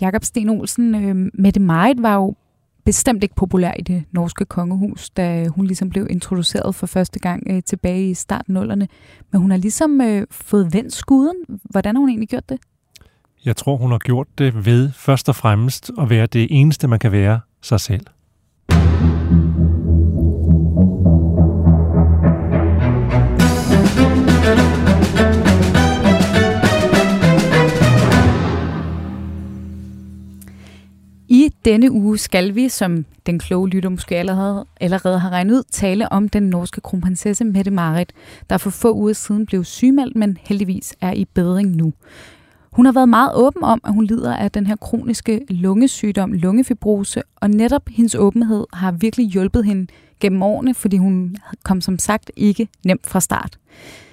Jakob 0.00 0.24
Sten 0.24 0.48
Olsen, 0.48 0.94
øh, 0.94 1.30
Mette 1.34 1.60
Marit 1.60 2.02
var 2.02 2.14
jo 2.14 2.34
bestemt 2.84 3.22
ikke 3.22 3.34
populær 3.34 3.72
i 3.78 3.82
det 3.82 4.04
norske 4.12 4.44
kongehus, 4.44 5.10
da 5.10 5.48
hun 5.48 5.66
ligesom 5.66 5.90
blev 5.90 6.06
introduceret 6.10 6.74
for 6.74 6.86
første 6.86 7.18
gang 7.18 7.42
øh, 7.50 7.62
tilbage 7.62 8.10
i 8.10 8.14
starten 8.14 8.54
nullerne. 8.54 8.88
Men 9.32 9.40
hun 9.40 9.50
har 9.50 9.58
ligesom 9.58 10.00
øh, 10.00 10.26
fået 10.30 10.74
vendt 10.74 10.92
skuden. 10.92 11.36
Hvordan 11.48 11.94
har 11.94 12.00
hun 12.00 12.08
egentlig 12.08 12.28
gjort 12.28 12.48
det? 12.48 12.58
Jeg 13.44 13.56
tror, 13.56 13.76
hun 13.76 13.90
har 13.90 13.98
gjort 13.98 14.26
det 14.38 14.66
ved 14.66 14.92
først 14.92 15.28
og 15.28 15.36
fremmest 15.36 15.90
at 16.00 16.10
være 16.10 16.26
det 16.26 16.46
eneste, 16.50 16.88
man 16.88 16.98
kan 16.98 17.12
være 17.12 17.40
sig 17.62 17.80
selv. 17.80 18.06
Denne 31.64 31.92
uge 31.92 32.18
skal 32.18 32.54
vi, 32.54 32.68
som 32.68 33.04
den 33.26 33.38
kloge 33.38 33.68
lytter 33.68 33.88
måske 33.88 34.16
allerede, 34.16 34.66
allerede 34.80 35.18
har 35.18 35.30
regnet 35.30 35.54
ud, 35.54 35.62
tale 35.72 36.12
om 36.12 36.28
den 36.28 36.42
norske 36.42 36.80
kronprinsesse 36.80 37.44
Mette 37.44 37.70
Marit, 37.70 38.12
der 38.50 38.58
for 38.58 38.70
få 38.70 38.94
uger 38.94 39.12
siden 39.12 39.46
blev 39.46 39.64
sygemeldt, 39.64 40.16
men 40.16 40.38
heldigvis 40.40 40.94
er 41.00 41.12
i 41.12 41.24
bedring 41.24 41.76
nu. 41.76 41.92
Hun 42.72 42.84
har 42.84 42.92
været 42.92 43.08
meget 43.08 43.30
åben 43.34 43.64
om, 43.64 43.80
at 43.84 43.92
hun 43.92 44.04
lider 44.04 44.36
af 44.36 44.50
den 44.50 44.66
her 44.66 44.76
kroniske 44.76 45.40
lungesygdom, 45.48 46.32
lungefibrose, 46.32 47.22
og 47.36 47.50
netop 47.50 47.88
hendes 47.88 48.14
åbenhed 48.14 48.66
har 48.72 48.92
virkelig 48.92 49.26
hjulpet 49.26 49.64
hende 49.64 49.86
gennem 50.20 50.42
årene, 50.42 50.74
fordi 50.74 50.96
hun 50.96 51.36
kom 51.64 51.80
som 51.80 51.98
sagt 51.98 52.30
ikke 52.36 52.68
nemt 52.84 53.06
fra 53.06 53.20
start. 53.20 53.58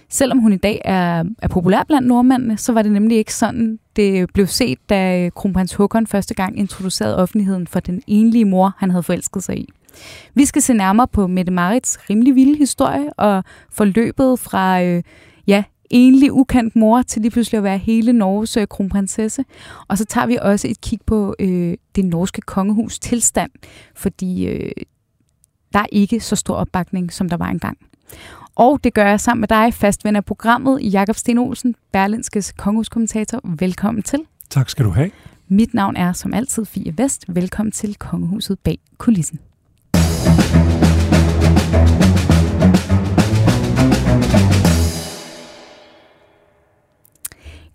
Selvom 0.10 0.40
hun 0.40 0.54
i 0.54 0.58
dag 0.58 0.82
er, 0.86 1.24
er 1.42 1.48
populær 1.48 1.84
blandt 1.88 2.08
nordmændene, 2.08 2.58
så 2.58 2.74
var 2.74 2.82
det 2.82 2.92
nemlig 2.92 3.18
ikke 3.18 3.34
sådan, 3.34 3.80
det 3.96 4.34
blev 4.34 4.48
set, 4.48 4.90
da 4.90 5.30
kronprins 5.36 5.74
Håkon 5.74 6.08
første 6.08 6.34
gang 6.34 6.60
introducerede 6.60 7.18
offentligheden 7.18 7.68
for 7.68 7.80
den 7.80 8.02
enlige 8.08 8.46
mor, 8.46 8.74
han 8.78 8.92
havde 8.92 9.04
forelsket 9.04 9.44
sig 9.44 9.58
i. 9.58 9.70
Vi 10.34 10.46
skal 10.46 10.62
se 10.62 10.74
nærmere 10.74 11.08
på 11.08 11.28
Mette 11.28 11.52
Marits 11.52 12.10
rimelig 12.10 12.36
vilde 12.36 12.58
historie 12.58 13.14
og 13.14 13.44
forløbet 13.72 14.40
fra 14.40 14.84
øh, 14.84 15.04
ja, 15.48 15.64
enlig 15.90 16.32
ukendt 16.32 16.76
mor 16.76 17.02
til 17.02 17.22
lige 17.22 17.32
pludselig 17.32 17.58
at 17.58 17.64
være 17.64 17.78
hele 17.78 18.14
Norges 18.14 18.58
øh, 18.58 18.68
kronprinsesse. 18.68 19.46
Og 19.88 19.98
så 19.98 20.06
tager 20.06 20.28
vi 20.28 20.38
også 20.42 20.68
et 20.68 20.82
kig 20.82 21.00
på 21.06 21.36
øh, 21.40 21.78
det 21.96 22.06
norske 22.06 22.42
kongehus 22.42 23.00
tilstand, 23.00 23.52
fordi 23.96 24.48
øh, 24.48 24.72
der 25.74 25.80
er 25.80 25.88
ikke 25.92 26.20
så 26.20 26.36
stor 26.36 26.56
opbakning, 26.56 27.14
som 27.14 27.30
der 27.30 27.38
var 27.38 27.48
engang. 27.50 27.78
Og 28.58 28.84
det 28.84 28.94
gør 28.94 29.06
jeg 29.06 29.20
sammen 29.20 29.40
med 29.42 29.48
dig, 29.48 29.74
fastven 29.74 30.16
af 30.16 30.26
programmet, 30.26 30.94
Jakob 30.94 31.16
Sten 31.16 31.38
Olsen, 31.38 31.76
Berlinskes 31.92 32.52
kongehuskommentator. 32.52 33.42
Velkommen 33.60 34.04
til. 34.04 34.20
Tak 34.50 34.70
skal 34.70 34.86
du 34.86 34.90
have. 34.90 35.12
Mit 35.48 35.74
navn 35.74 35.96
er 35.96 36.14
som 36.14 36.34
altid 36.34 36.66
Fie 36.66 36.98
Vest. 36.98 37.26
Velkommen 37.28 37.72
til 37.72 37.96
Kongehuset 37.96 38.60
bag 38.60 38.80
kulissen. 38.98 39.40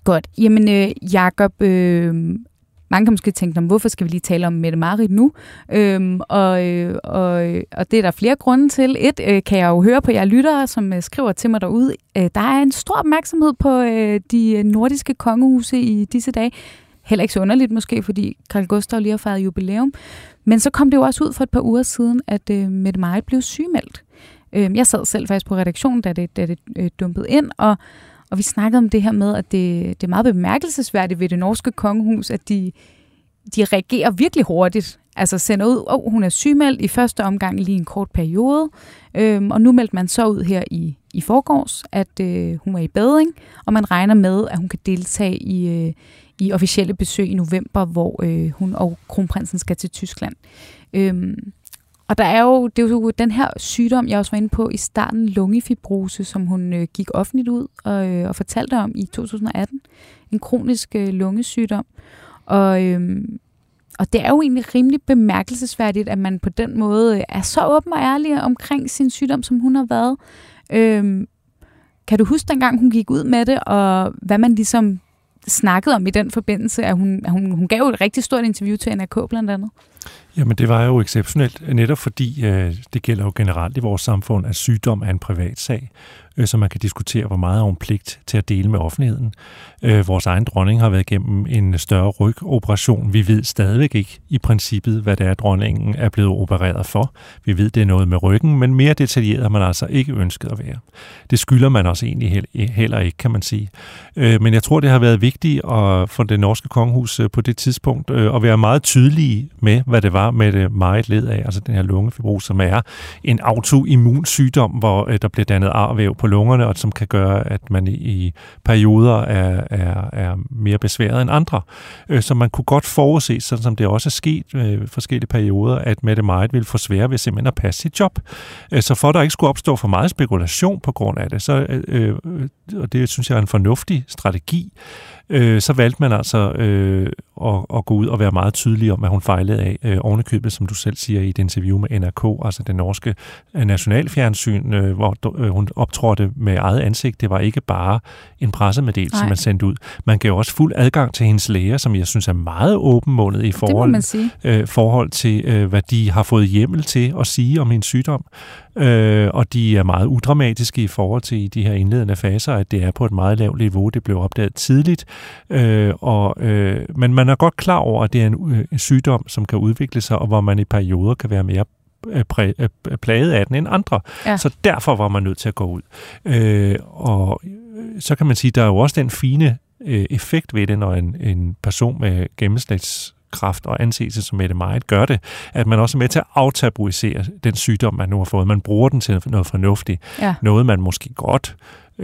Godt. 0.04 0.28
Jamen, 0.38 0.68
øh, 0.68 1.12
Jakob, 1.12 1.62
øh, 1.62 2.34
mange 2.92 3.06
kan 3.06 3.12
måske 3.12 3.30
tænke, 3.30 3.60
hvorfor 3.60 3.88
skal 3.88 4.04
vi 4.04 4.10
lige 4.10 4.20
tale 4.20 4.46
om 4.46 4.52
Mette 4.52 4.78
Marit 4.78 5.10
nu? 5.10 5.32
Øhm, 5.72 6.20
og, 6.28 6.66
øh, 6.66 6.94
og, 7.04 7.32
og 7.72 7.90
det 7.90 7.98
er 7.98 8.02
der 8.02 8.10
flere 8.10 8.36
grunde 8.36 8.68
til. 8.68 8.96
Et, 8.98 9.20
øh, 9.28 9.42
kan 9.46 9.58
jeg 9.58 9.68
jo 9.68 9.82
høre 9.82 10.02
på 10.02 10.10
jer 10.10 10.24
lyttere, 10.24 10.66
som 10.66 10.92
øh, 10.92 11.02
skriver 11.02 11.32
til 11.32 11.50
mig 11.50 11.60
derude. 11.60 11.94
Øh, 12.16 12.30
der 12.34 12.40
er 12.40 12.62
en 12.62 12.72
stor 12.72 12.94
opmærksomhed 12.94 13.52
på 13.52 13.80
øh, 13.80 14.20
de 14.30 14.52
øh, 14.52 14.64
nordiske 14.64 15.14
kongehuse 15.14 15.78
i 15.78 16.04
disse 16.04 16.30
dage. 16.30 16.52
Heller 17.04 17.22
ikke 17.22 17.34
så 17.34 17.40
underligt 17.40 17.72
måske, 17.72 18.02
fordi 18.02 18.36
Karl 18.50 18.66
Gustav 18.66 19.00
lige 19.00 19.10
har 19.10 19.16
fejret 19.16 19.38
jubilæum. 19.38 19.92
Men 20.44 20.60
så 20.60 20.70
kom 20.70 20.90
det 20.90 20.96
jo 20.96 21.02
også 21.02 21.24
ud 21.24 21.32
for 21.32 21.42
et 21.44 21.50
par 21.50 21.60
uger 21.60 21.82
siden, 21.82 22.20
at 22.26 22.50
øh, 22.50 22.68
Mette 22.68 23.00
Marit 23.00 23.24
blev 23.24 23.42
sygemeldt. 23.42 24.04
Øh, 24.52 24.76
jeg 24.76 24.86
sad 24.86 25.04
selv 25.04 25.28
faktisk 25.28 25.46
på 25.46 25.56
redaktionen, 25.56 26.00
da 26.00 26.12
det, 26.12 26.36
da 26.36 26.46
det 26.46 26.58
øh, 26.76 26.90
dumpede 27.00 27.26
ind, 27.28 27.50
og 27.56 27.76
og 28.32 28.38
vi 28.38 28.42
snakkede 28.42 28.78
om 28.78 28.88
det 28.88 29.02
her 29.02 29.12
med, 29.12 29.34
at 29.36 29.52
det, 29.52 30.00
det 30.00 30.06
er 30.06 30.08
meget 30.08 30.24
bemærkelsesværdigt 30.24 31.20
ved 31.20 31.28
det 31.28 31.38
norske 31.38 31.72
kongehus, 31.72 32.30
at 32.30 32.48
de, 32.48 32.72
de 33.56 33.64
reagerer 33.64 34.10
virkelig 34.10 34.44
hurtigt. 34.44 34.98
Altså 35.16 35.38
sender 35.38 35.66
ud, 35.66 35.76
at 35.76 35.84
oh, 35.94 36.12
hun 36.12 36.24
er 36.24 36.28
sygemeldt 36.28 36.80
i 36.80 36.88
første 36.88 37.24
omgang 37.24 37.60
lige 37.60 37.76
en 37.76 37.84
kort 37.84 38.10
periode, 38.10 38.70
øhm, 39.14 39.50
og 39.50 39.60
nu 39.60 39.72
meldte 39.72 39.96
man 39.96 40.08
så 40.08 40.26
ud 40.26 40.42
her 40.42 40.64
i, 40.70 40.96
i 41.14 41.20
forgårs, 41.20 41.84
at 41.92 42.20
øh, 42.20 42.56
hun 42.64 42.74
er 42.74 42.78
i 42.78 42.88
bedring, 42.88 43.30
og 43.66 43.72
man 43.72 43.90
regner 43.90 44.14
med, 44.14 44.48
at 44.48 44.58
hun 44.58 44.68
kan 44.68 44.78
deltage 44.86 45.36
i, 45.36 45.86
øh, 45.86 45.92
i 46.38 46.52
officielle 46.52 46.94
besøg 46.94 47.26
i 47.26 47.34
november, 47.34 47.84
hvor 47.84 48.24
øh, 48.24 48.50
hun 48.50 48.74
og 48.74 48.98
kronprinsen 49.08 49.58
skal 49.58 49.76
til 49.76 49.90
Tyskland. 49.90 50.34
Øhm, 50.92 51.52
og 52.12 52.18
der 52.18 52.24
er 52.24 52.42
jo, 52.42 52.68
det 52.68 52.84
er 52.84 52.88
jo 52.88 53.10
den 53.10 53.30
her 53.30 53.48
sygdom, 53.56 54.08
jeg 54.08 54.18
også 54.18 54.30
var 54.30 54.36
inde 54.36 54.48
på 54.48 54.68
i 54.68 54.76
starten, 54.76 55.28
lungefibrose, 55.28 56.24
som 56.24 56.46
hun 56.46 56.72
øh, 56.72 56.86
gik 56.94 57.08
offentligt 57.14 57.48
ud 57.48 57.66
og, 57.84 58.08
øh, 58.08 58.28
og 58.28 58.36
fortalte 58.36 58.74
om 58.74 58.92
i 58.94 59.06
2018. 59.06 59.80
En 60.30 60.38
kronisk 60.38 60.94
øh, 60.94 61.08
lungesygdom. 61.08 61.86
Og, 62.46 62.84
øh, 62.84 63.24
og 63.98 64.12
det 64.12 64.24
er 64.24 64.28
jo 64.28 64.42
egentlig 64.42 64.74
rimelig 64.74 65.02
bemærkelsesværdigt, 65.02 66.08
at 66.08 66.18
man 66.18 66.38
på 66.38 66.48
den 66.48 66.78
måde 66.78 67.16
øh, 67.16 67.24
er 67.28 67.42
så 67.42 67.66
åben 67.66 67.92
og 67.92 67.98
ærlig 67.98 68.42
omkring 68.42 68.90
sin 68.90 69.10
sygdom, 69.10 69.42
som 69.42 69.60
hun 69.60 69.76
har 69.76 69.86
været. 69.88 70.16
Øh, 70.72 71.26
kan 72.06 72.18
du 72.18 72.24
huske 72.24 72.48
dengang, 72.48 72.80
hun 72.80 72.90
gik 72.90 73.10
ud 73.10 73.24
med 73.24 73.46
det, 73.46 73.64
og 73.64 74.12
hvad 74.22 74.38
man 74.38 74.54
ligesom 74.54 75.00
snakkede 75.46 75.94
om 75.94 76.06
i 76.06 76.10
den 76.10 76.30
forbindelse? 76.30 76.84
At 76.84 76.96
hun, 76.96 77.20
hun, 77.28 77.50
hun 77.50 77.68
gav 77.68 77.78
jo 77.78 77.88
et 77.88 78.00
rigtig 78.00 78.24
stort 78.24 78.44
interview 78.44 78.76
til 78.76 78.96
NRK 78.96 79.28
blandt 79.28 79.50
andet. 79.50 79.70
Jamen 80.36 80.56
det 80.56 80.68
var 80.68 80.84
jo 80.84 81.00
exceptionelt, 81.00 81.74
netop 81.74 81.98
fordi 81.98 82.44
øh, 82.44 82.74
det 82.92 83.02
gælder 83.02 83.24
jo 83.24 83.32
generelt 83.36 83.76
i 83.76 83.80
vores 83.80 84.02
samfund, 84.02 84.46
at 84.46 84.56
sygdom 84.56 85.02
er 85.02 85.10
en 85.10 85.18
privat 85.18 85.58
sag 85.58 85.90
øh, 86.36 86.46
så 86.46 86.56
man 86.56 86.68
kan 86.68 86.80
diskutere, 86.80 87.26
hvor 87.26 87.36
meget 87.36 87.58
er 87.58 87.64
hun 87.64 87.76
pligt 87.76 88.20
til 88.26 88.38
at 88.38 88.48
dele 88.48 88.68
med 88.70 88.78
offentligheden. 88.78 89.34
Øh, 89.82 90.08
vores 90.08 90.26
egen 90.26 90.44
dronning 90.44 90.80
har 90.80 90.88
været 90.88 91.00
igennem 91.00 91.46
en 91.48 91.78
større 91.78 92.08
rygoperation. 92.08 93.12
Vi 93.12 93.28
ved 93.28 93.44
stadigvæk 93.44 93.94
ikke 93.94 94.20
i 94.28 94.38
princippet, 94.38 95.02
hvad 95.02 95.16
det 95.16 95.26
er, 95.26 95.34
dronningen 95.34 95.94
er 95.98 96.08
blevet 96.08 96.30
opereret 96.30 96.86
for. 96.86 97.12
Vi 97.44 97.58
ved, 97.58 97.70
det 97.70 97.80
er 97.80 97.86
noget 97.86 98.08
med 98.08 98.22
ryggen, 98.22 98.58
men 98.58 98.74
mere 98.74 98.94
detaljeret 98.94 99.42
har 99.42 99.48
man 99.48 99.62
altså 99.62 99.86
ikke 99.86 100.12
ønsket 100.12 100.52
at 100.52 100.58
være. 100.58 100.76
Det 101.30 101.38
skylder 101.38 101.68
man 101.68 101.86
også 101.86 102.06
egentlig 102.06 102.42
heller 102.54 102.98
ikke, 102.98 103.16
kan 103.16 103.30
man 103.30 103.42
sige. 103.42 103.68
Øh, 104.16 104.42
men 104.42 104.54
jeg 104.54 104.62
tror, 104.62 104.80
det 104.80 104.90
har 104.90 104.98
været 104.98 105.20
vigtigt 105.20 105.58
at, 105.58 106.10
for 106.10 106.22
det 106.22 106.40
norske 106.40 106.68
kongehus 106.68 107.20
øh, 107.20 107.30
på 107.30 107.40
det 107.40 107.56
tidspunkt 107.56 108.10
øh, 108.10 108.34
at 108.34 108.42
være 108.42 108.58
meget 108.58 108.82
tydelige 108.82 109.48
med, 109.60 109.82
hvad 109.86 110.02
det 110.02 110.12
var 110.12 110.21
med 110.30 110.52
det 110.52 110.58
øh, 110.58 110.74
meget 110.74 111.08
led 111.08 111.26
af, 111.26 111.42
altså 111.44 111.60
den 111.60 111.74
her 111.74 111.82
lungefibrose, 111.82 112.46
som 112.46 112.60
er 112.60 112.80
en 113.24 113.40
autoimmun 113.40 114.24
sygdom, 114.24 114.70
hvor 114.70 115.08
øh, 115.08 115.18
der 115.22 115.28
bliver 115.28 115.44
dannet 115.44 115.70
arvæv 115.74 116.14
på 116.16 116.26
lungerne, 116.26 116.66
og 116.66 116.76
som 116.76 116.92
kan 116.92 117.06
gøre, 117.06 117.52
at 117.52 117.70
man 117.70 117.88
i 117.88 118.32
perioder 118.64 119.16
er, 119.16 119.64
er, 119.70 120.10
er 120.12 120.36
mere 120.50 120.78
besværet 120.78 121.22
end 121.22 121.30
andre. 121.30 121.60
Øh, 122.08 122.22
så 122.22 122.34
man 122.34 122.50
kunne 122.50 122.64
godt 122.64 122.84
forudse, 122.86 123.40
sådan 123.40 123.62
som 123.62 123.76
det 123.76 123.86
også 123.86 124.08
er 124.08 124.10
sket 124.10 124.44
i 124.54 124.78
forskellige 124.86 125.26
perioder, 125.26 125.76
at 125.76 126.02
Mette 126.02 126.22
meget 126.22 126.52
ville 126.52 126.64
få 126.64 126.78
svære 126.78 127.10
ved 127.10 127.18
simpelthen 127.18 127.46
at 127.46 127.54
passe 127.54 127.80
sit 127.80 128.00
job. 128.00 128.18
Så 128.80 128.94
for 128.94 129.08
at 129.08 129.14
der 129.14 129.22
ikke 129.22 129.32
skulle 129.32 129.48
opstå 129.48 129.76
for 129.76 129.88
meget 129.88 130.10
spekulation 130.10 130.80
på 130.80 130.92
grund 130.92 131.18
af 131.18 131.30
det, 131.30 131.42
så, 131.42 131.66
og 132.76 132.92
det 132.92 133.08
synes 133.08 133.30
jeg 133.30 133.36
er 133.36 133.40
en 133.40 133.46
fornuftig 133.46 134.04
strategi, 134.08 134.72
øh, 135.28 135.60
så 135.60 135.72
valgte 135.72 136.02
man 136.02 136.12
altså 136.12 136.52
øh, 136.52 137.06
at, 137.44 137.66
at 137.74 137.84
gå 137.84 137.94
ud 137.94 138.06
og 138.06 138.18
være 138.18 138.30
meget 138.30 138.54
tydelig 138.54 138.92
om, 138.92 139.04
at 139.04 139.10
hun 139.10 139.20
fejlede 139.20 139.60
af 139.60 139.78
øh, 139.84 139.98
ovenikøbet, 140.00 140.52
som 140.52 140.66
du 140.66 140.74
selv 140.74 140.96
siger 140.96 141.20
i 141.20 141.28
et 141.28 141.38
interview 141.38 141.78
med 141.78 142.00
NRK, 142.00 142.44
altså 142.44 142.62
den 142.62 142.76
norske 142.76 143.14
øh, 143.54 143.64
nationalfjernsyn, 143.64 144.72
øh, 144.72 144.96
hvor 144.96 145.38
øh, 145.38 145.50
hun 145.50 145.68
optrådte 145.76 146.30
med 146.36 146.56
eget 146.56 146.80
ansigt. 146.80 147.20
Det 147.20 147.30
var 147.30 147.38
ikke 147.38 147.60
bare 147.60 148.00
en 148.40 148.52
pressemeddelelse, 148.52 149.18
som 149.18 149.28
man 149.28 149.36
sendte 149.36 149.66
ud. 149.66 149.74
Man 150.04 150.18
gav 150.18 150.36
også 150.36 150.54
fuld 150.54 150.72
adgang 150.76 151.14
til 151.14 151.26
hendes 151.26 151.48
læger, 151.48 151.76
som 151.76 151.96
jeg 151.96 152.06
synes 152.06 152.28
er 152.28 152.32
meget 152.32 152.76
åbenmundet 152.76 153.44
i 153.44 153.52
forhold, 153.52 153.94
øh, 154.44 154.66
forhold 154.66 155.10
til, 155.10 155.44
øh, 155.44 155.68
hvad 155.68 155.82
de 155.90 156.10
har 156.10 156.22
fået 156.22 156.48
hjemmel 156.48 156.82
til 156.82 157.14
at 157.20 157.26
sige 157.26 157.60
om 157.60 157.70
hendes 157.70 157.86
sygdom. 157.86 158.24
Øh, 158.76 159.30
og 159.34 159.52
de 159.52 159.76
er 159.76 159.82
meget 159.82 160.06
udramatiske 160.06 160.82
i 160.82 160.86
forhold 160.86 161.22
til 161.22 161.54
de 161.54 161.62
her 161.62 161.72
indledende 161.72 162.16
faser, 162.16 162.54
at 162.54 162.70
det 162.70 162.82
er 162.82 162.90
på 162.90 163.04
et 163.04 163.12
meget 163.12 163.38
lavt 163.38 163.58
niveau. 163.58 163.88
Det 163.88 164.04
blev 164.04 164.20
opdaget 164.20 164.54
tidligt, 164.54 165.04
øh, 165.50 165.94
og, 166.00 166.34
øh, 166.44 166.86
men 166.96 167.14
man 167.14 167.28
er 167.28 167.34
godt 167.34 167.56
klar 167.56 167.76
over, 167.76 168.04
at 168.04 168.12
det 168.12 168.22
er 168.22 168.26
en, 168.26 168.66
øh, 168.72 168.78
sygdom, 168.78 169.28
som 169.28 169.44
kan 169.44 169.58
udvikle 169.58 170.00
sig, 170.00 170.18
og 170.18 170.26
hvor 170.26 170.40
man 170.40 170.58
i 170.58 170.64
perioder 170.64 171.14
kan 171.14 171.30
være 171.30 171.44
mere 171.44 171.64
øh, 172.06 172.24
øh, 172.58 172.98
plaget 172.98 173.32
af 173.32 173.46
den 173.46 173.56
end 173.56 173.66
andre. 173.70 174.00
Ja. 174.26 174.36
Så 174.36 174.54
derfor 174.64 174.96
var 174.96 175.08
man 175.08 175.22
nødt 175.22 175.38
til 175.38 175.48
at 175.48 175.54
gå 175.54 175.64
ud. 175.64 175.82
Øh, 176.24 176.76
og 176.86 177.40
så 177.98 178.14
kan 178.14 178.26
man 178.26 178.36
sige, 178.36 178.50
der 178.50 178.62
er 178.62 178.66
jo 178.66 178.76
også 178.76 179.00
den 179.00 179.10
fine 179.10 179.58
øh, 179.84 180.06
effekt 180.10 180.54
ved 180.54 180.66
det, 180.66 180.78
når 180.78 180.94
en, 180.94 181.16
en 181.20 181.56
person 181.62 182.00
med 182.00 182.26
gennemsnits 182.36 183.14
kraft 183.32 183.66
og 183.66 183.82
anseelse 183.82 184.22
som 184.22 184.38
Mette 184.38 184.54
Marit 184.54 184.86
gør 184.86 185.06
det, 185.06 185.20
at 185.52 185.66
man 185.66 185.78
også 185.78 185.96
er 185.96 185.98
med 185.98 186.08
til 186.08 186.18
at 186.18 186.24
aftabuisere 186.34 187.24
den 187.44 187.54
sygdom, 187.54 187.94
man 187.94 188.08
nu 188.08 188.18
har 188.18 188.24
fået. 188.24 188.46
Man 188.46 188.60
bruger 188.60 188.88
den 188.88 189.00
til 189.00 189.22
noget 189.26 189.46
fornuftigt. 189.46 190.02
Ja. 190.20 190.34
Noget, 190.42 190.66
man 190.66 190.80
måske 190.80 191.14
godt 191.14 191.56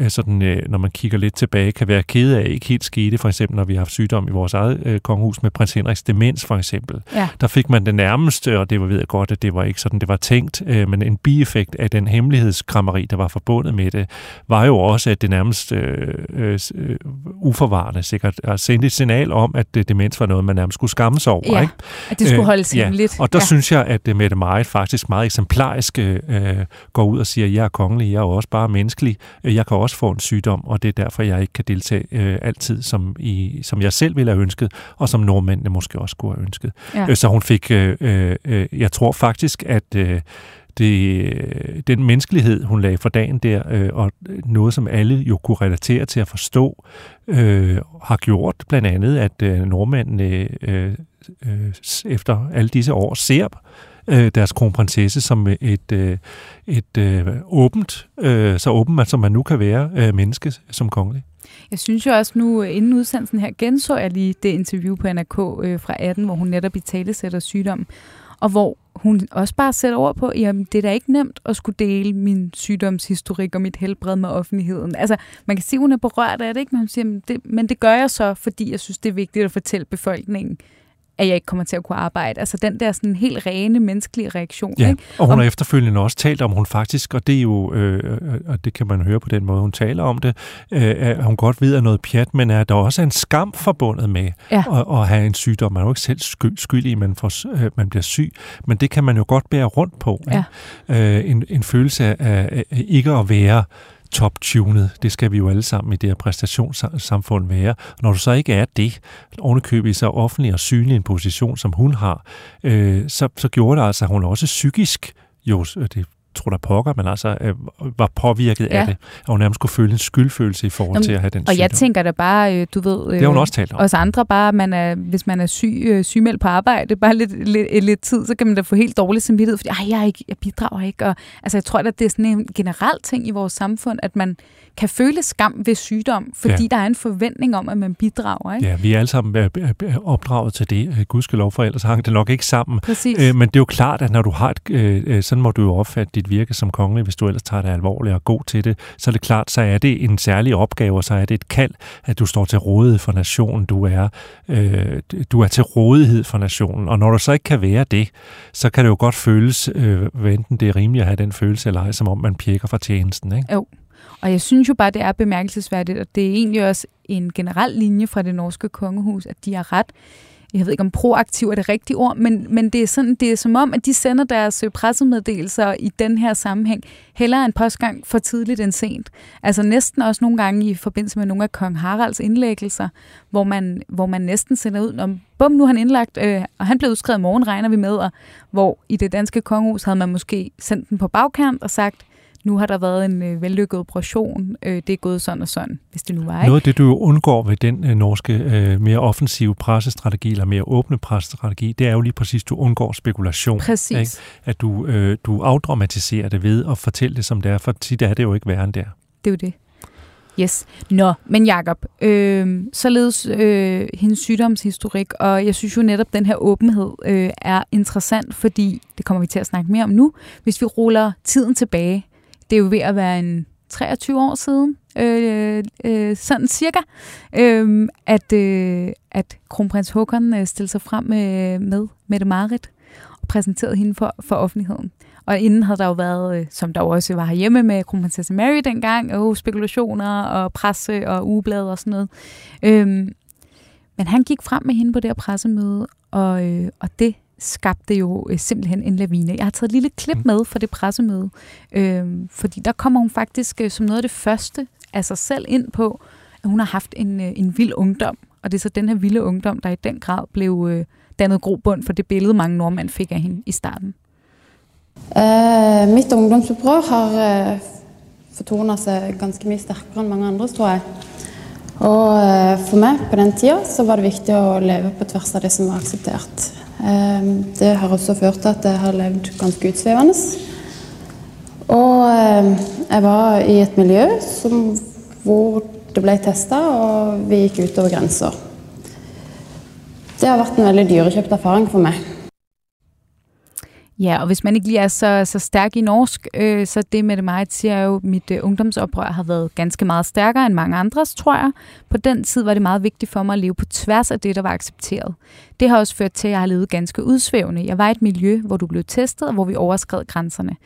sådan, 0.09 0.43
øh, 0.43 0.63
når 0.69 0.79
man 0.79 0.91
kigger 0.91 1.19
lidt 1.19 1.37
tilbage, 1.37 1.73
kan 1.73 1.89
være 1.89 2.03
ked 2.03 2.35
af, 2.35 2.47
ikke 2.49 2.67
helt 2.67 2.85
skete, 2.85 3.19
for 3.19 3.29
eksempel 3.29 3.57
når 3.57 3.65
vi 3.65 3.75
har 3.75 3.81
haft 3.81 3.91
sygdom 3.93 4.29
i 4.29 4.31
vores 4.31 4.55
eget 4.55 4.83
øh, 4.85 5.01
kongehus 5.01 5.43
med 5.43 5.51
prins 5.51 5.73
Henriks 5.73 6.03
demens 6.03 6.45
for 6.45 6.57
eksempel. 6.57 7.01
Ja. 7.15 7.29
Der 7.41 7.47
fik 7.47 7.71
man 7.71 7.87
det 7.87 7.95
nærmeste, 7.95 8.59
og 8.59 8.71
det 8.71 8.81
var 8.81 8.87
ved 8.87 8.99
jeg 8.99 9.07
godt, 9.07 9.31
at 9.31 9.43
det 9.43 9.55
var 9.55 9.65
ikke 9.65 9.81
sådan, 9.81 9.99
det 9.99 10.09
var 10.09 10.17
tænkt, 10.17 10.63
øh, 10.67 10.89
men 10.89 11.03
en 11.03 11.17
bieffekt 11.17 11.77
af 11.79 11.91
den 11.91 12.09
hemmelighedskrammeri, 12.09 13.05
der 13.05 13.17
var 13.17 13.29
forbundet 13.29 13.75
med 13.75 13.91
det, 13.91 14.11
var 14.49 14.65
jo 14.65 14.79
også, 14.79 15.11
at 15.11 15.23
det 15.23 15.31
nærmest 15.31 15.73
øh, 15.73 16.15
øh, 16.33 16.59
uforvarende 17.43 18.03
sikkert 18.03 18.41
sendte 18.57 18.87
et 18.87 18.93
signal 18.93 19.33
om, 19.33 19.55
at 19.55 19.89
demens 19.89 20.21
var 20.21 20.27
noget, 20.27 20.45
man 20.45 20.57
nærmest 20.57 20.75
skulle 20.75 20.91
skamme 20.91 21.21
sig 21.21 21.33
over. 21.33 21.57
Ja, 21.57 21.61
ikke? 21.61 21.73
at 22.11 22.19
det 22.19 22.29
skulle 22.29 22.45
holdes 22.45 22.75
øh, 22.75 22.83
hemmeligt. 22.83 23.19
Ja. 23.19 23.23
Og 23.23 23.33
der 23.33 23.39
ja. 23.39 23.45
synes 23.45 23.73
jeg, 23.73 23.85
at 23.85 24.17
Mette 24.17 24.37
Marit 24.37 24.67
faktisk 24.67 25.09
meget 25.09 25.27
eksemplarisk 25.27 25.99
øh, 25.99 26.19
går 26.93 27.05
ud 27.05 27.19
og 27.19 27.27
siger, 27.27 27.47
jeg 27.47 27.65
er 27.65 27.69
kongelig, 27.69 28.13
jeg 28.13 28.19
er 28.19 28.23
også 28.23 28.49
bare 28.51 28.69
menneskelig, 28.69 29.17
jeg 29.45 29.67
kan 29.67 29.77
også 29.79 29.97
få 29.97 30.11
en 30.11 30.21
sygdom, 30.21 30.65
og 30.65 30.83
det 30.83 30.89
er 30.89 31.03
derfor, 31.03 31.23
jeg 31.23 31.41
ikke 31.41 31.53
kan 31.53 31.65
deltage 31.69 32.05
øh, 32.13 32.39
altid, 32.43 32.83
som, 32.83 33.17
i, 33.19 33.61
som 33.63 33.83
jeg 33.83 33.93
selv 33.93 34.17
ville 34.17 34.33
have 34.33 34.43
ønsket, 34.43 34.73
og 34.97 35.09
som 35.09 35.21
nordmændene 35.21 35.71
måske 35.71 35.99
også 35.99 36.13
skulle 36.13 36.35
have 36.35 36.47
ønsket. 36.47 36.73
Ja. 36.95 37.07
Øh, 37.09 37.17
så 37.17 37.29
hun 37.29 37.43
fik, 37.43 37.71
øh, 37.71 37.97
øh, 38.45 38.67
jeg 38.73 38.93
tror 38.93 39.13
faktisk, 39.13 39.63
at 39.67 39.95
øh, 39.97 40.21
det, 40.79 41.87
den 41.87 42.05
menneskelighed, 42.05 42.65
hun 42.65 42.81
lagde 42.81 42.99
for 42.99 43.09
dagen 43.09 43.39
der, 43.39 43.63
øh, 43.71 43.91
og 43.93 44.13
noget, 44.45 44.75
som 44.75 44.89
alle 44.89 45.15
jo 45.15 45.37
kunne 45.37 45.57
relatere 45.61 46.07
til 46.07 46.21
at 46.21 46.29
forstå, 46.29 46.85
øh, 47.29 47.79
har 48.03 48.17
gjort 48.17 48.55
blandt 48.69 48.89
andet, 48.89 49.19
at 49.19 49.43
øh, 49.43 49.61
nordmændene 49.61 50.49
øh, 50.63 50.95
øh, 51.47 51.73
efter 52.05 52.49
alle 52.55 52.69
disse 52.69 52.93
år 52.93 53.15
ser 53.15 53.49
øh, 54.09 54.31
deres 54.35 54.53
kronprinsesse 54.53 55.21
som 55.21 55.49
øh, 55.49 55.57
et, 55.61 55.93
øh, 55.93 56.19
et 56.67 56.99
øh, 56.99 57.27
åbent, 57.47 58.09
øh, 58.21 58.59
så 58.59 58.71
åbent 58.71 59.01
altså, 59.01 59.11
som 59.11 59.21
man 59.21 59.33
nu 59.33 59.43
kan 59.43 59.59
være 59.59 59.91
øh, 59.97 60.15
menneske 60.15 60.53
som 60.71 60.89
kongelig. 60.89 61.25
Jeg 61.71 61.79
synes 61.79 62.07
jo 62.07 62.13
også 62.13 62.33
nu, 62.35 62.63
øh, 62.63 62.77
inden 62.77 62.95
udsendelsen 62.95 63.41
her, 63.41 63.51
genså 63.59 63.97
jeg 63.97 64.13
lige 64.13 64.35
det 64.43 64.49
interview 64.49 64.97
på 64.97 65.13
NRK 65.13 65.65
øh, 65.65 65.81
fra 65.81 65.95
18, 65.99 66.25
hvor 66.25 66.35
hun 66.35 66.49
netop 66.49 66.77
i 66.77 66.81
tale 66.81 67.15
sætter 67.15 67.39
sygdom, 67.39 67.87
og 68.41 68.49
hvor 68.49 68.79
hun 68.97 69.21
også 69.31 69.55
bare 69.55 69.73
sætter 69.73 69.99
ord 69.99 70.17
på, 70.17 70.33
jamen 70.37 70.69
det 70.73 70.79
er 70.79 70.83
da 70.83 70.93
ikke 70.93 71.13
nemt 71.13 71.41
at 71.45 71.57
skulle 71.57 71.77
dele 71.79 72.13
min 72.13 72.51
sygdomshistorik 72.55 73.55
og 73.55 73.61
mit 73.61 73.77
helbred 73.77 74.17
med 74.17 74.29
offentligheden. 74.29 74.95
Altså 74.95 75.17
man 75.47 75.57
kan 75.57 75.65
sige, 75.65 75.79
at 75.79 75.81
hun 75.81 75.93
er 75.93 75.97
berørt 75.97 76.41
af 76.41 76.55
det, 76.55 76.61
ikke? 76.61 76.71
men 76.73 76.79
hun 76.79 76.89
siger, 76.89 77.05
men 77.05 77.23
det, 77.29 77.41
men 77.45 77.69
det 77.69 77.81
gør 77.81 77.93
jeg 77.93 78.11
så, 78.11 78.35
fordi 78.35 78.71
jeg 78.71 78.81
synes, 78.81 78.99
det 78.99 79.09
er 79.09 79.15
vigtigt 79.15 79.45
at 79.45 79.53
fortælle 79.53 79.85
befolkningen, 79.85 80.59
at 81.19 81.27
jeg 81.27 81.35
ikke 81.35 81.47
kommer 81.47 81.65
til 81.65 81.77
at 81.77 81.83
kunne 81.83 81.99
arbejde. 81.99 82.41
Altså 82.41 82.57
den 82.63 82.81
der 82.81 82.93
sådan 82.93 83.17
helt 83.17 83.47
rene 83.47 83.81
menneskelige 83.81 84.29
reaktion. 84.29 84.75
Ja, 84.79 84.89
ikke? 84.89 85.03
og 85.19 85.27
hun 85.27 85.33
om, 85.33 85.39
har 85.39 85.47
efterfølgende 85.47 86.01
også 86.01 86.17
talt 86.17 86.43
om, 86.43 86.51
hun 86.51 86.67
faktisk, 86.67 87.15
og 87.15 87.27
det 87.27 87.39
er 87.39 87.43
jo, 87.43 87.75
øh, 87.75 88.21
og 88.47 88.65
det 88.65 88.73
kan 88.73 88.87
man 88.87 89.03
høre 89.03 89.21
på 89.21 89.29
den 89.29 89.45
måde, 89.45 89.61
hun 89.61 89.73
taler 89.73 90.03
om 90.03 90.19
det, 90.19 90.37
øh, 90.73 90.95
at 90.99 91.25
hun 91.25 91.37
godt 91.37 91.61
ved, 91.61 91.75
at 91.75 91.83
noget 91.83 92.01
pjat, 92.03 92.35
men 92.35 92.51
at 92.51 92.69
der 92.69 92.75
også 92.75 93.03
er 93.03 93.05
en 93.05 93.11
skam 93.11 93.53
forbundet 93.53 94.11
med 94.11 94.31
ja. 94.51 94.63
at, 94.73 94.85
at 94.99 95.09
have 95.09 95.27
en 95.27 95.35
sygdom. 95.35 95.73
Man 95.73 95.81
er 95.81 95.87
jo 95.87 95.91
ikke 95.91 96.01
selv 96.01 96.19
sky, 96.21 96.47
skyldig, 96.57 96.93
at 96.93 96.99
man, 96.99 97.15
får, 97.15 97.63
øh, 97.65 97.71
man 97.77 97.89
bliver 97.89 98.03
syg, 98.03 98.33
men 98.67 98.77
det 98.77 98.91
kan 98.91 99.05
man 99.05 99.17
jo 99.17 99.25
godt 99.29 99.51
bære 99.51 99.65
rundt 99.65 99.99
på. 99.99 100.23
Ja. 100.31 100.45
Øh, 100.89 101.31
en, 101.31 101.45
en 101.49 101.63
følelse 101.63 102.05
af, 102.05 102.17
af 102.53 102.65
ikke 102.89 103.11
at 103.11 103.29
være 103.29 103.65
top-tunet. 104.13 104.91
Det 105.03 105.13
skal 105.13 105.33
vi 105.33 105.37
jo 105.37 105.49
alle 105.49 105.63
sammen 105.63 105.93
i 105.93 105.97
det 105.97 106.11
her 106.11 106.15
præstationssamfund 106.15 107.49
være. 107.49 107.75
Når 108.03 108.13
du 108.13 108.19
så 108.19 108.33
ikke 108.33 108.53
er 108.53 108.65
det, 108.77 109.01
ovenikøbet 109.39 109.91
i 109.91 109.93
så 109.93 110.09
offentlig 110.09 110.53
og 110.53 110.61
synlig 110.61 110.97
en 110.97 111.03
position, 111.03 111.57
som 111.57 111.73
hun 111.73 111.95
har, 111.95 112.27
øh, 112.65 113.09
så, 113.09 113.29
så 113.37 113.49
gjorde 113.49 113.81
det 113.81 113.87
altså, 113.87 114.05
at 114.05 114.09
hun 114.09 114.25
også 114.25 114.47
psykisk 114.47 115.13
jo, 115.47 115.65
øh, 115.77 115.89
det 115.95 116.07
tror 116.39 116.51
der 116.51 116.59
pokker, 116.59 116.93
men 116.97 117.07
altså 117.07 117.37
øh, 117.41 117.55
var 117.99 118.11
påvirket 118.15 118.69
ja. 118.71 118.81
af 118.81 118.87
det, 118.87 118.97
og 119.27 119.33
hun 119.33 119.41
nærmest 119.41 119.57
skulle 119.57 119.73
føle 119.73 119.93
en 119.93 119.99
skyldfølelse 119.99 120.67
i 120.67 120.71
forhold 120.71 120.97
Jamen, 120.97 121.05
til 121.05 121.13
at 121.13 121.21
have 121.21 121.31
den 121.31 121.49
Og 121.49 121.59
jeg 121.59 121.71
tænker 121.71 122.03
da 122.03 122.11
bare, 122.11 122.57
øh, 122.57 122.67
du 122.75 122.81
ved... 122.81 123.07
Øh, 123.07 123.13
det 123.13 123.21
har 123.21 123.29
hun 123.29 123.37
også 123.37 123.53
talt 123.53 123.73
om. 123.73 123.81
Os 123.81 123.95
andre 123.95 124.27
bare, 124.27 124.53
man 124.53 124.73
er, 124.73 124.95
hvis 124.95 125.27
man 125.27 125.41
er 125.41 125.47
syg, 125.47 125.83
øh, 125.87 126.05
sygemeldt 126.05 126.41
på 126.41 126.49
arbejde, 126.49 126.97
bare 126.97 127.15
lidt, 127.15 127.49
lidt, 127.49 127.85
lidt 127.85 128.01
tid, 128.01 128.27
så 128.27 128.35
kan 128.35 128.47
man 128.47 128.57
da 128.57 128.61
få 128.61 128.77
helt 128.77 128.97
dårlig 128.97 129.23
samvittighed, 129.23 129.59
fordi 129.59 129.91
jeg, 129.91 130.01
er 130.01 130.05
ikke, 130.05 130.25
jeg 130.29 130.37
bidrager 130.39 130.83
ikke. 130.87 131.07
Og, 131.07 131.17
altså 131.43 131.57
jeg 131.57 131.65
tror 131.65 131.79
at 131.79 131.99
det 131.99 132.05
er 132.05 132.11
sådan 132.11 132.25
en 132.25 132.47
generel 132.55 132.99
ting 133.03 133.29
i 133.29 133.31
vores 133.31 133.53
samfund, 133.53 133.99
at 134.03 134.17
man 134.17 134.37
kan 134.79 134.89
føle 134.89 135.23
skam 135.23 135.55
ved 135.67 135.75
sygdom, 135.75 136.33
fordi 136.37 136.63
ja. 136.63 136.69
der 136.71 136.77
er 136.77 136.87
en 136.87 136.95
forventning 136.95 137.57
om, 137.57 137.69
at 137.69 137.79
man 137.79 137.95
bidrager. 137.95 138.55
Ikke? 138.55 138.69
Ja, 138.69 138.77
vi 138.77 138.95
er 138.95 138.99
alle 138.99 139.07
sammen 139.07 139.51
opdraget 140.05 140.55
til 140.55 140.71
det. 140.71 141.09
Gudskelov 141.09 141.53
for 141.53 141.65
ellers 141.65 141.83
hang 141.83 142.05
det 142.05 142.13
nok 142.13 142.31
ikke 142.31 142.47
sammen. 142.47 142.81
Præcis. 142.81 143.35
Men 143.35 143.49
det 143.49 143.57
er 143.57 143.61
jo 143.61 143.65
klart, 143.65 144.03
at 144.03 144.11
når 144.11 144.23
du 144.23 144.31
har 144.31 144.55
et, 144.71 145.25
sådan 145.25 145.43
må 145.43 145.51
du 145.51 145.63
jo 145.63 145.75
opfatte 145.75 146.11
dit 146.15 146.31
virke 146.31 146.55
som 146.55 146.71
kongelig, 146.71 147.05
hvis 147.05 147.17
du 147.17 147.27
ellers 147.27 147.43
tager 147.43 147.63
det 147.63 147.69
alvorligt 147.69 148.15
og 148.15 148.25
god 148.25 148.41
til 148.47 148.65
det, 148.65 148.79
så 148.99 149.11
er 149.11 149.13
det 149.13 149.21
klart, 149.21 149.51
så 149.51 149.61
er 149.61 149.79
det 149.79 150.05
en 150.05 150.19
særlig 150.19 150.57
opgave, 150.57 150.97
og 150.97 151.05
så 151.05 151.15
er 151.15 151.25
det 151.25 151.35
et 151.35 151.49
kald, 151.49 151.71
at 152.05 152.19
du 152.19 152.27
står 152.27 152.45
til 152.45 152.59
rådighed 152.59 152.99
for 152.99 153.13
nationen. 153.13 153.67
Du 153.67 153.85
er, 153.85 154.09
øh, 154.49 155.03
du 155.33 155.41
er 155.41 155.49
til 155.49 155.63
rådighed 155.63 156.25
for 156.25 156.39
nationen, 156.39 156.89
og 156.89 156.99
når 156.99 157.11
du 157.11 157.19
så 157.19 157.33
ikke 157.33 157.45
kan 157.45 157.63
være 157.63 157.85
det, 157.91 158.11
så 158.53 158.71
kan 158.71 158.85
det 158.85 158.89
jo 158.89 158.97
godt 158.99 159.15
føles, 159.15 159.71
øh, 159.75 160.09
enten 160.25 160.57
det 160.57 160.69
er 160.69 160.77
rimeligt 160.77 161.03
at 161.03 161.07
have 161.07 161.17
den 161.17 161.33
følelse 161.33 161.69
eller 161.69 161.81
ej, 161.81 161.93
som 161.93 162.09
om 162.09 162.19
man 162.19 162.35
pjekker 162.35 162.69
fra 162.69 162.79
tjenesten. 162.79 163.33
Ikke? 163.33 163.53
Jo. 163.53 163.67
Og 164.21 164.31
jeg 164.31 164.41
synes 164.41 164.69
jo 164.69 164.75
bare, 164.75 164.91
det 164.91 165.03
er 165.03 165.13
bemærkelsesværdigt, 165.13 165.99
og 165.99 166.07
det 166.15 166.27
er 166.27 166.33
egentlig 166.33 166.69
også 166.69 166.87
en 167.05 167.33
generel 167.33 167.73
linje 167.73 168.07
fra 168.07 168.23
det 168.23 168.35
norske 168.35 168.69
kongehus, 168.69 169.27
at 169.27 169.37
de 169.45 169.55
har 169.55 169.73
ret 169.73 169.93
jeg 170.55 170.67
ved 170.67 170.73
ikke 170.73 170.81
om 170.81 170.91
proaktiv 170.91 171.49
er 171.49 171.55
det 171.55 171.69
rigtige 171.69 171.97
ord, 171.97 172.17
men, 172.17 172.47
men 172.51 172.71
det, 172.71 172.83
er 172.83 172.87
sådan, 172.87 173.15
det 173.15 173.33
er 173.33 173.37
som 173.37 173.57
om, 173.57 173.75
at 173.75 173.87
de 173.87 173.95
sender 173.95 174.25
deres 174.25 174.63
øh, 174.63 174.71
pressemeddelelser 174.71 175.75
i 175.79 175.89
den 175.99 176.19
her 176.19 176.35
sammenhæng 176.35 176.83
hellere 177.15 177.45
en 177.45 177.53
postgang 177.53 178.07
for 178.07 178.19
tidligt 178.19 178.61
end 178.61 178.73
sent. 178.73 179.11
Altså 179.43 179.63
næsten 179.63 180.03
også 180.03 180.19
nogle 180.25 180.37
gange 180.37 180.71
i 180.71 180.75
forbindelse 180.75 181.19
med 181.19 181.27
nogle 181.27 181.43
af 181.43 181.53
kong 181.53 181.79
Haralds 181.79 182.21
indlæggelser, 182.21 182.89
hvor 183.31 183.45
man, 183.45 183.83
hvor 183.89 184.07
man 184.07 184.21
næsten 184.21 184.57
sender 184.57 184.81
ud, 184.81 184.99
om 184.99 185.21
bum, 185.39 185.53
nu 185.53 185.63
er 185.63 185.67
han 185.67 185.79
indlagt, 185.79 186.19
øh, 186.23 186.45
og 186.59 186.67
han 186.67 186.79
blev 186.79 186.91
udskrevet 186.91 187.19
i 187.19 187.23
morgen, 187.23 187.47
regner 187.47 187.69
vi 187.69 187.77
med, 187.77 187.97
og 187.97 188.11
hvor 188.51 188.79
i 188.89 188.97
det 188.97 189.13
danske 189.13 189.41
kongehus 189.41 189.83
havde 189.83 189.99
man 189.99 190.09
måske 190.09 190.51
sendt 190.59 190.91
den 190.91 190.99
på 190.99 191.09
bagkant 191.09 191.63
og 191.63 191.71
sagt, 191.71 191.97
nu 192.49 192.59
har 192.59 192.67
der 192.67 192.79
været 192.79 193.05
en 193.05 193.23
øh, 193.23 193.43
vellykket 193.43 193.81
operation, 193.81 194.57
øh, 194.63 194.83
det 194.87 194.93
er 194.93 194.97
gået 194.97 195.23
sådan 195.23 195.43
og 195.43 195.49
sådan, 195.49 195.81
hvis 195.91 196.03
det 196.03 196.17
nu 196.17 196.25
var. 196.25 196.41
Ikke? 196.41 196.47
Noget 196.47 196.61
af 196.61 196.63
det, 196.63 196.79
du 196.79 196.97
undgår 196.97 197.43
ved 197.43 197.57
den 197.57 197.85
øh, 197.85 197.95
norske 197.95 198.33
øh, 198.33 198.81
mere 198.81 198.99
offensive 198.99 199.55
pressestrategi, 199.55 200.31
eller 200.31 200.45
mere 200.45 200.63
åbne 200.67 200.99
pressestrategi, 200.99 201.73
det 201.73 201.87
er 201.87 201.93
jo 201.93 202.01
lige 202.01 202.13
præcis, 202.13 202.45
du 202.45 202.57
undgår 202.57 202.93
spekulation. 202.93 203.59
Præcis. 203.59 203.97
Ikke? 203.99 204.11
At 204.45 204.61
du, 204.61 204.87
øh, 204.87 205.19
du 205.25 205.43
afdramatiserer 205.43 206.29
det 206.29 206.43
ved 206.43 206.65
at 206.71 206.79
fortælle 206.79 207.17
det, 207.17 207.25
som 207.25 207.41
det 207.41 207.53
er, 207.53 207.59
for 207.59 207.73
tit 207.73 208.03
er 208.03 208.15
det 208.15 208.23
jo 208.23 208.35
ikke 208.35 208.47
værre 208.47 208.65
end 208.65 208.73
det 208.73 208.81
er. 208.81 208.91
Det 209.25 209.31
er 209.31 209.33
jo 209.33 209.37
det. 209.37 209.53
Yes. 210.41 210.67
Nå, 210.91 211.13
men 211.27 211.47
Jacob, 211.47 211.85
øh, 212.01 212.65
således 212.73 213.27
øh, 213.27 213.89
hendes 213.95 214.19
sygdomshistorik, 214.19 215.13
og 215.21 215.47
jeg 215.47 215.55
synes 215.55 215.77
jo 215.77 215.83
netop, 215.83 216.07
at 216.07 216.13
den 216.13 216.27
her 216.27 216.37
åbenhed 216.37 216.91
øh, 217.05 217.31
er 217.43 217.63
interessant, 217.73 218.35
fordi, 218.35 218.83
det 218.99 219.05
kommer 219.05 219.21
vi 219.21 219.27
til 219.27 219.39
at 219.39 219.47
snakke 219.47 219.73
mere 219.73 219.85
om 219.85 219.91
nu, 219.91 220.13
hvis 220.43 220.61
vi 220.61 220.67
ruller 220.67 221.13
tiden 221.25 221.55
tilbage 221.55 222.07
det 222.51 222.57
er 222.57 222.61
jo 222.61 222.69
ved 222.71 222.79
at 222.79 222.97
være 222.97 223.19
en 223.19 223.47
23 223.69 224.21
år 224.21 224.35
siden, 224.35 224.77
øh, 224.99 225.65
øh, 225.85 226.17
sådan 226.17 226.49
cirka, 226.49 226.79
øh, 227.37 227.89
at, 228.07 228.33
øh, 228.33 228.89
at 229.11 229.39
kronprins 229.49 229.91
Håkon 229.91 230.35
øh, 230.35 230.47
stillede 230.47 230.71
sig 230.71 230.83
frem 230.83 231.05
med, 231.05 231.59
med 231.59 231.87
Mette 232.07 232.27
Marit 232.27 232.71
og 233.21 233.29
præsenterede 233.29 233.77
hende 233.77 233.95
for, 233.95 234.15
for 234.21 234.37
offentligheden. 234.37 234.93
Og 235.27 235.39
inden 235.39 235.63
havde 235.63 235.79
der 235.79 235.87
jo 235.87 235.93
været, 235.93 236.41
øh, 236.41 236.47
som 236.51 236.73
der 236.73 236.81
også 236.81 237.15
var 237.15 237.25
herhjemme 237.25 237.63
med 237.63 237.85
kronprinsesse 237.85 238.33
Mary 238.33 238.61
dengang, 238.65 239.15
og 239.15 239.37
spekulationer 239.37 240.23
og 240.23 240.53
presse 240.53 241.09
og 241.09 241.29
ugeblade 241.29 241.71
og 241.71 241.79
sådan 241.79 241.91
noget. 241.91 242.09
Øh, 242.63 242.87
men 243.97 244.07
han 244.07 244.23
gik 244.23 244.43
frem 244.43 244.63
med 244.67 244.75
hende 244.75 244.93
på 244.93 245.01
det 245.01 245.09
her 245.09 245.15
pressemøde, 245.15 245.87
og, 246.11 246.47
øh, 246.47 246.69
og 246.79 246.89
det 246.99 247.15
skabte 247.39 247.95
jo 247.95 248.27
øh, 248.31 248.39
simpelthen 248.39 248.83
en 248.83 248.97
lavine. 248.97 249.35
Jeg 249.39 249.45
har 249.45 249.51
taget 249.51 249.69
et 249.69 249.73
lille 249.73 249.91
klip 249.91 250.17
mm. 250.17 250.23
med 250.27 250.45
fra 250.45 250.59
det 250.59 250.71
pressemøde, 250.71 251.31
øh, 251.73 252.05
fordi 252.31 252.61
der 252.61 252.73
kommer 252.73 253.01
hun 253.01 253.11
faktisk 253.11 253.61
øh, 253.61 253.71
som 253.71 253.87
noget 253.87 253.99
af 253.99 254.03
det 254.03 254.11
første 254.11 254.67
af 254.93 255.05
sig 255.05 255.19
selv 255.19 255.45
ind 255.49 255.71
på, 255.71 256.01
at 256.43 256.51
hun 256.51 256.59
har 256.59 256.67
haft 256.67 256.95
en, 256.97 257.21
øh, 257.21 257.33
en 257.37 257.59
vild 257.59 257.73
ungdom. 257.77 258.19
Og 258.43 258.53
det 258.53 258.59
er 258.59 258.61
så 258.61 258.69
den 258.69 258.89
her 258.89 258.97
vilde 258.97 259.23
ungdom, 259.23 259.59
der 259.59 259.71
i 259.71 259.77
den 259.85 260.01
grad 260.01 260.25
blev 260.33 260.69
øh, 260.71 260.85
dannet 261.19 261.41
grobund 261.41 261.83
for 261.83 261.93
det 261.93 262.07
billede, 262.07 262.35
mange 262.35 262.57
nordmænd 262.57 262.89
fik 262.89 263.13
af 263.13 263.21
hende 263.21 263.43
i 263.47 263.53
starten. 263.53 263.95
Uh, 265.17 265.89
mit 265.95 266.13
ungdomsopprør 266.13 266.81
har 266.81 267.09
uh, 267.53 267.59
fortonet 268.33 268.79
sig 268.79 269.15
ganske 269.21 269.49
mye 269.49 269.59
stærkere 269.59 270.01
end 270.01 270.09
mange 270.09 270.27
andre, 270.27 270.49
tror 270.49 270.69
jeg. 270.69 270.81
Og 271.81 272.07
uh, 272.09 272.67
for 272.69 272.77
mig 272.77 272.99
på 273.11 273.17
den 273.17 273.33
tiden, 273.33 273.65
så 273.65 273.85
var 273.85 273.97
det 273.97 274.05
vigtigt 274.05 274.31
at 274.31 274.63
leve 274.63 274.91
på 274.99 275.05
tværs 275.05 275.35
af 275.35 275.41
det, 275.41 275.53
som 275.53 275.69
var 275.69 275.75
accepteret. 275.75 276.68
Ehm, 276.85 277.31
det 277.59 277.75
har 277.81 277.91
også 277.91 278.15
ført 278.15 278.39
til 278.43 278.53
at 278.53 278.65
jeg 278.65 278.79
har 278.79 278.95
levd 278.97 279.33
ganske 279.39 279.73
utsvevende. 279.73 280.15
Og 281.69 282.05
ehm, 282.11 282.53
jeg 282.91 283.03
var 283.03 283.41
i 283.41 283.59
et 283.63 283.79
miljø 283.79 284.05
som, 284.25 284.77
hvor 285.25 285.63
det 285.95 286.05
ble 286.05 286.15
testa, 286.23 286.61
og 286.61 287.25
vi 287.31 287.43
gikk 287.47 287.65
utover 287.67 287.97
grenser. 287.97 288.37
Det 290.19 290.29
har 290.29 290.39
vært 290.41 290.59
en 290.59 290.71
veldig 290.71 290.87
dyrekjøpt 290.91 291.35
erfaring 291.35 291.69
for 291.71 291.83
meg. 291.83 291.99
Ja, 294.01 294.21
og 294.21 294.27
hvis 294.27 294.45
man 294.45 294.55
ikke 294.55 294.67
lige 294.67 294.79
er 294.79 294.89
så, 294.89 295.25
så 295.25 295.39
stærk 295.39 295.77
i 295.77 295.81
norsk, 295.81 296.27
øh, 296.35 296.67
så 296.67 296.83
det 296.93 297.05
med 297.05 297.17
det 297.17 297.25
mig 297.25 297.47
siger 297.51 297.83
jo, 297.83 297.97
at 297.97 298.05
mit 298.05 298.31
øh, 298.31 298.39
ungdomsoprør 298.43 299.13
har 299.13 299.23
været 299.23 299.55
ganske 299.55 299.85
meget 299.85 300.07
stærkere 300.07 300.47
end 300.47 300.55
mange 300.55 300.77
andres, 300.77 301.15
tror 301.15 301.35
jeg. 301.35 301.53
På 301.89 301.97
den 301.97 302.25
tid 302.25 302.43
var 302.43 302.55
det 302.55 302.63
meget 302.63 302.83
vigtigt 302.83 303.13
for 303.13 303.23
mig 303.23 303.33
at 303.33 303.39
leve 303.39 303.55
på 303.55 303.65
tværs 303.65 304.11
af 304.11 304.21
det, 304.21 304.37
der 304.37 304.43
var 304.43 304.51
accepteret. 304.51 305.15
Det 305.61 305.69
har 305.69 305.79
også 305.79 305.97
ført 305.97 306.13
til, 306.13 306.29
at 306.29 306.33
jeg 306.33 306.41
har 306.41 306.47
levet 306.47 306.69
ganske 306.69 307.05
udsvævende. 307.05 307.67
Jeg 307.67 307.79
var 307.79 307.89
i 307.89 307.91
et 307.91 308.03
miljø, 308.03 308.41
hvor 308.41 308.57
du 308.57 308.67
blev 308.67 308.85
testet, 308.85 309.29
og 309.29 309.35
hvor 309.35 309.45
vi 309.45 309.57
overskred 309.57 310.05
grænserne. 310.07 310.57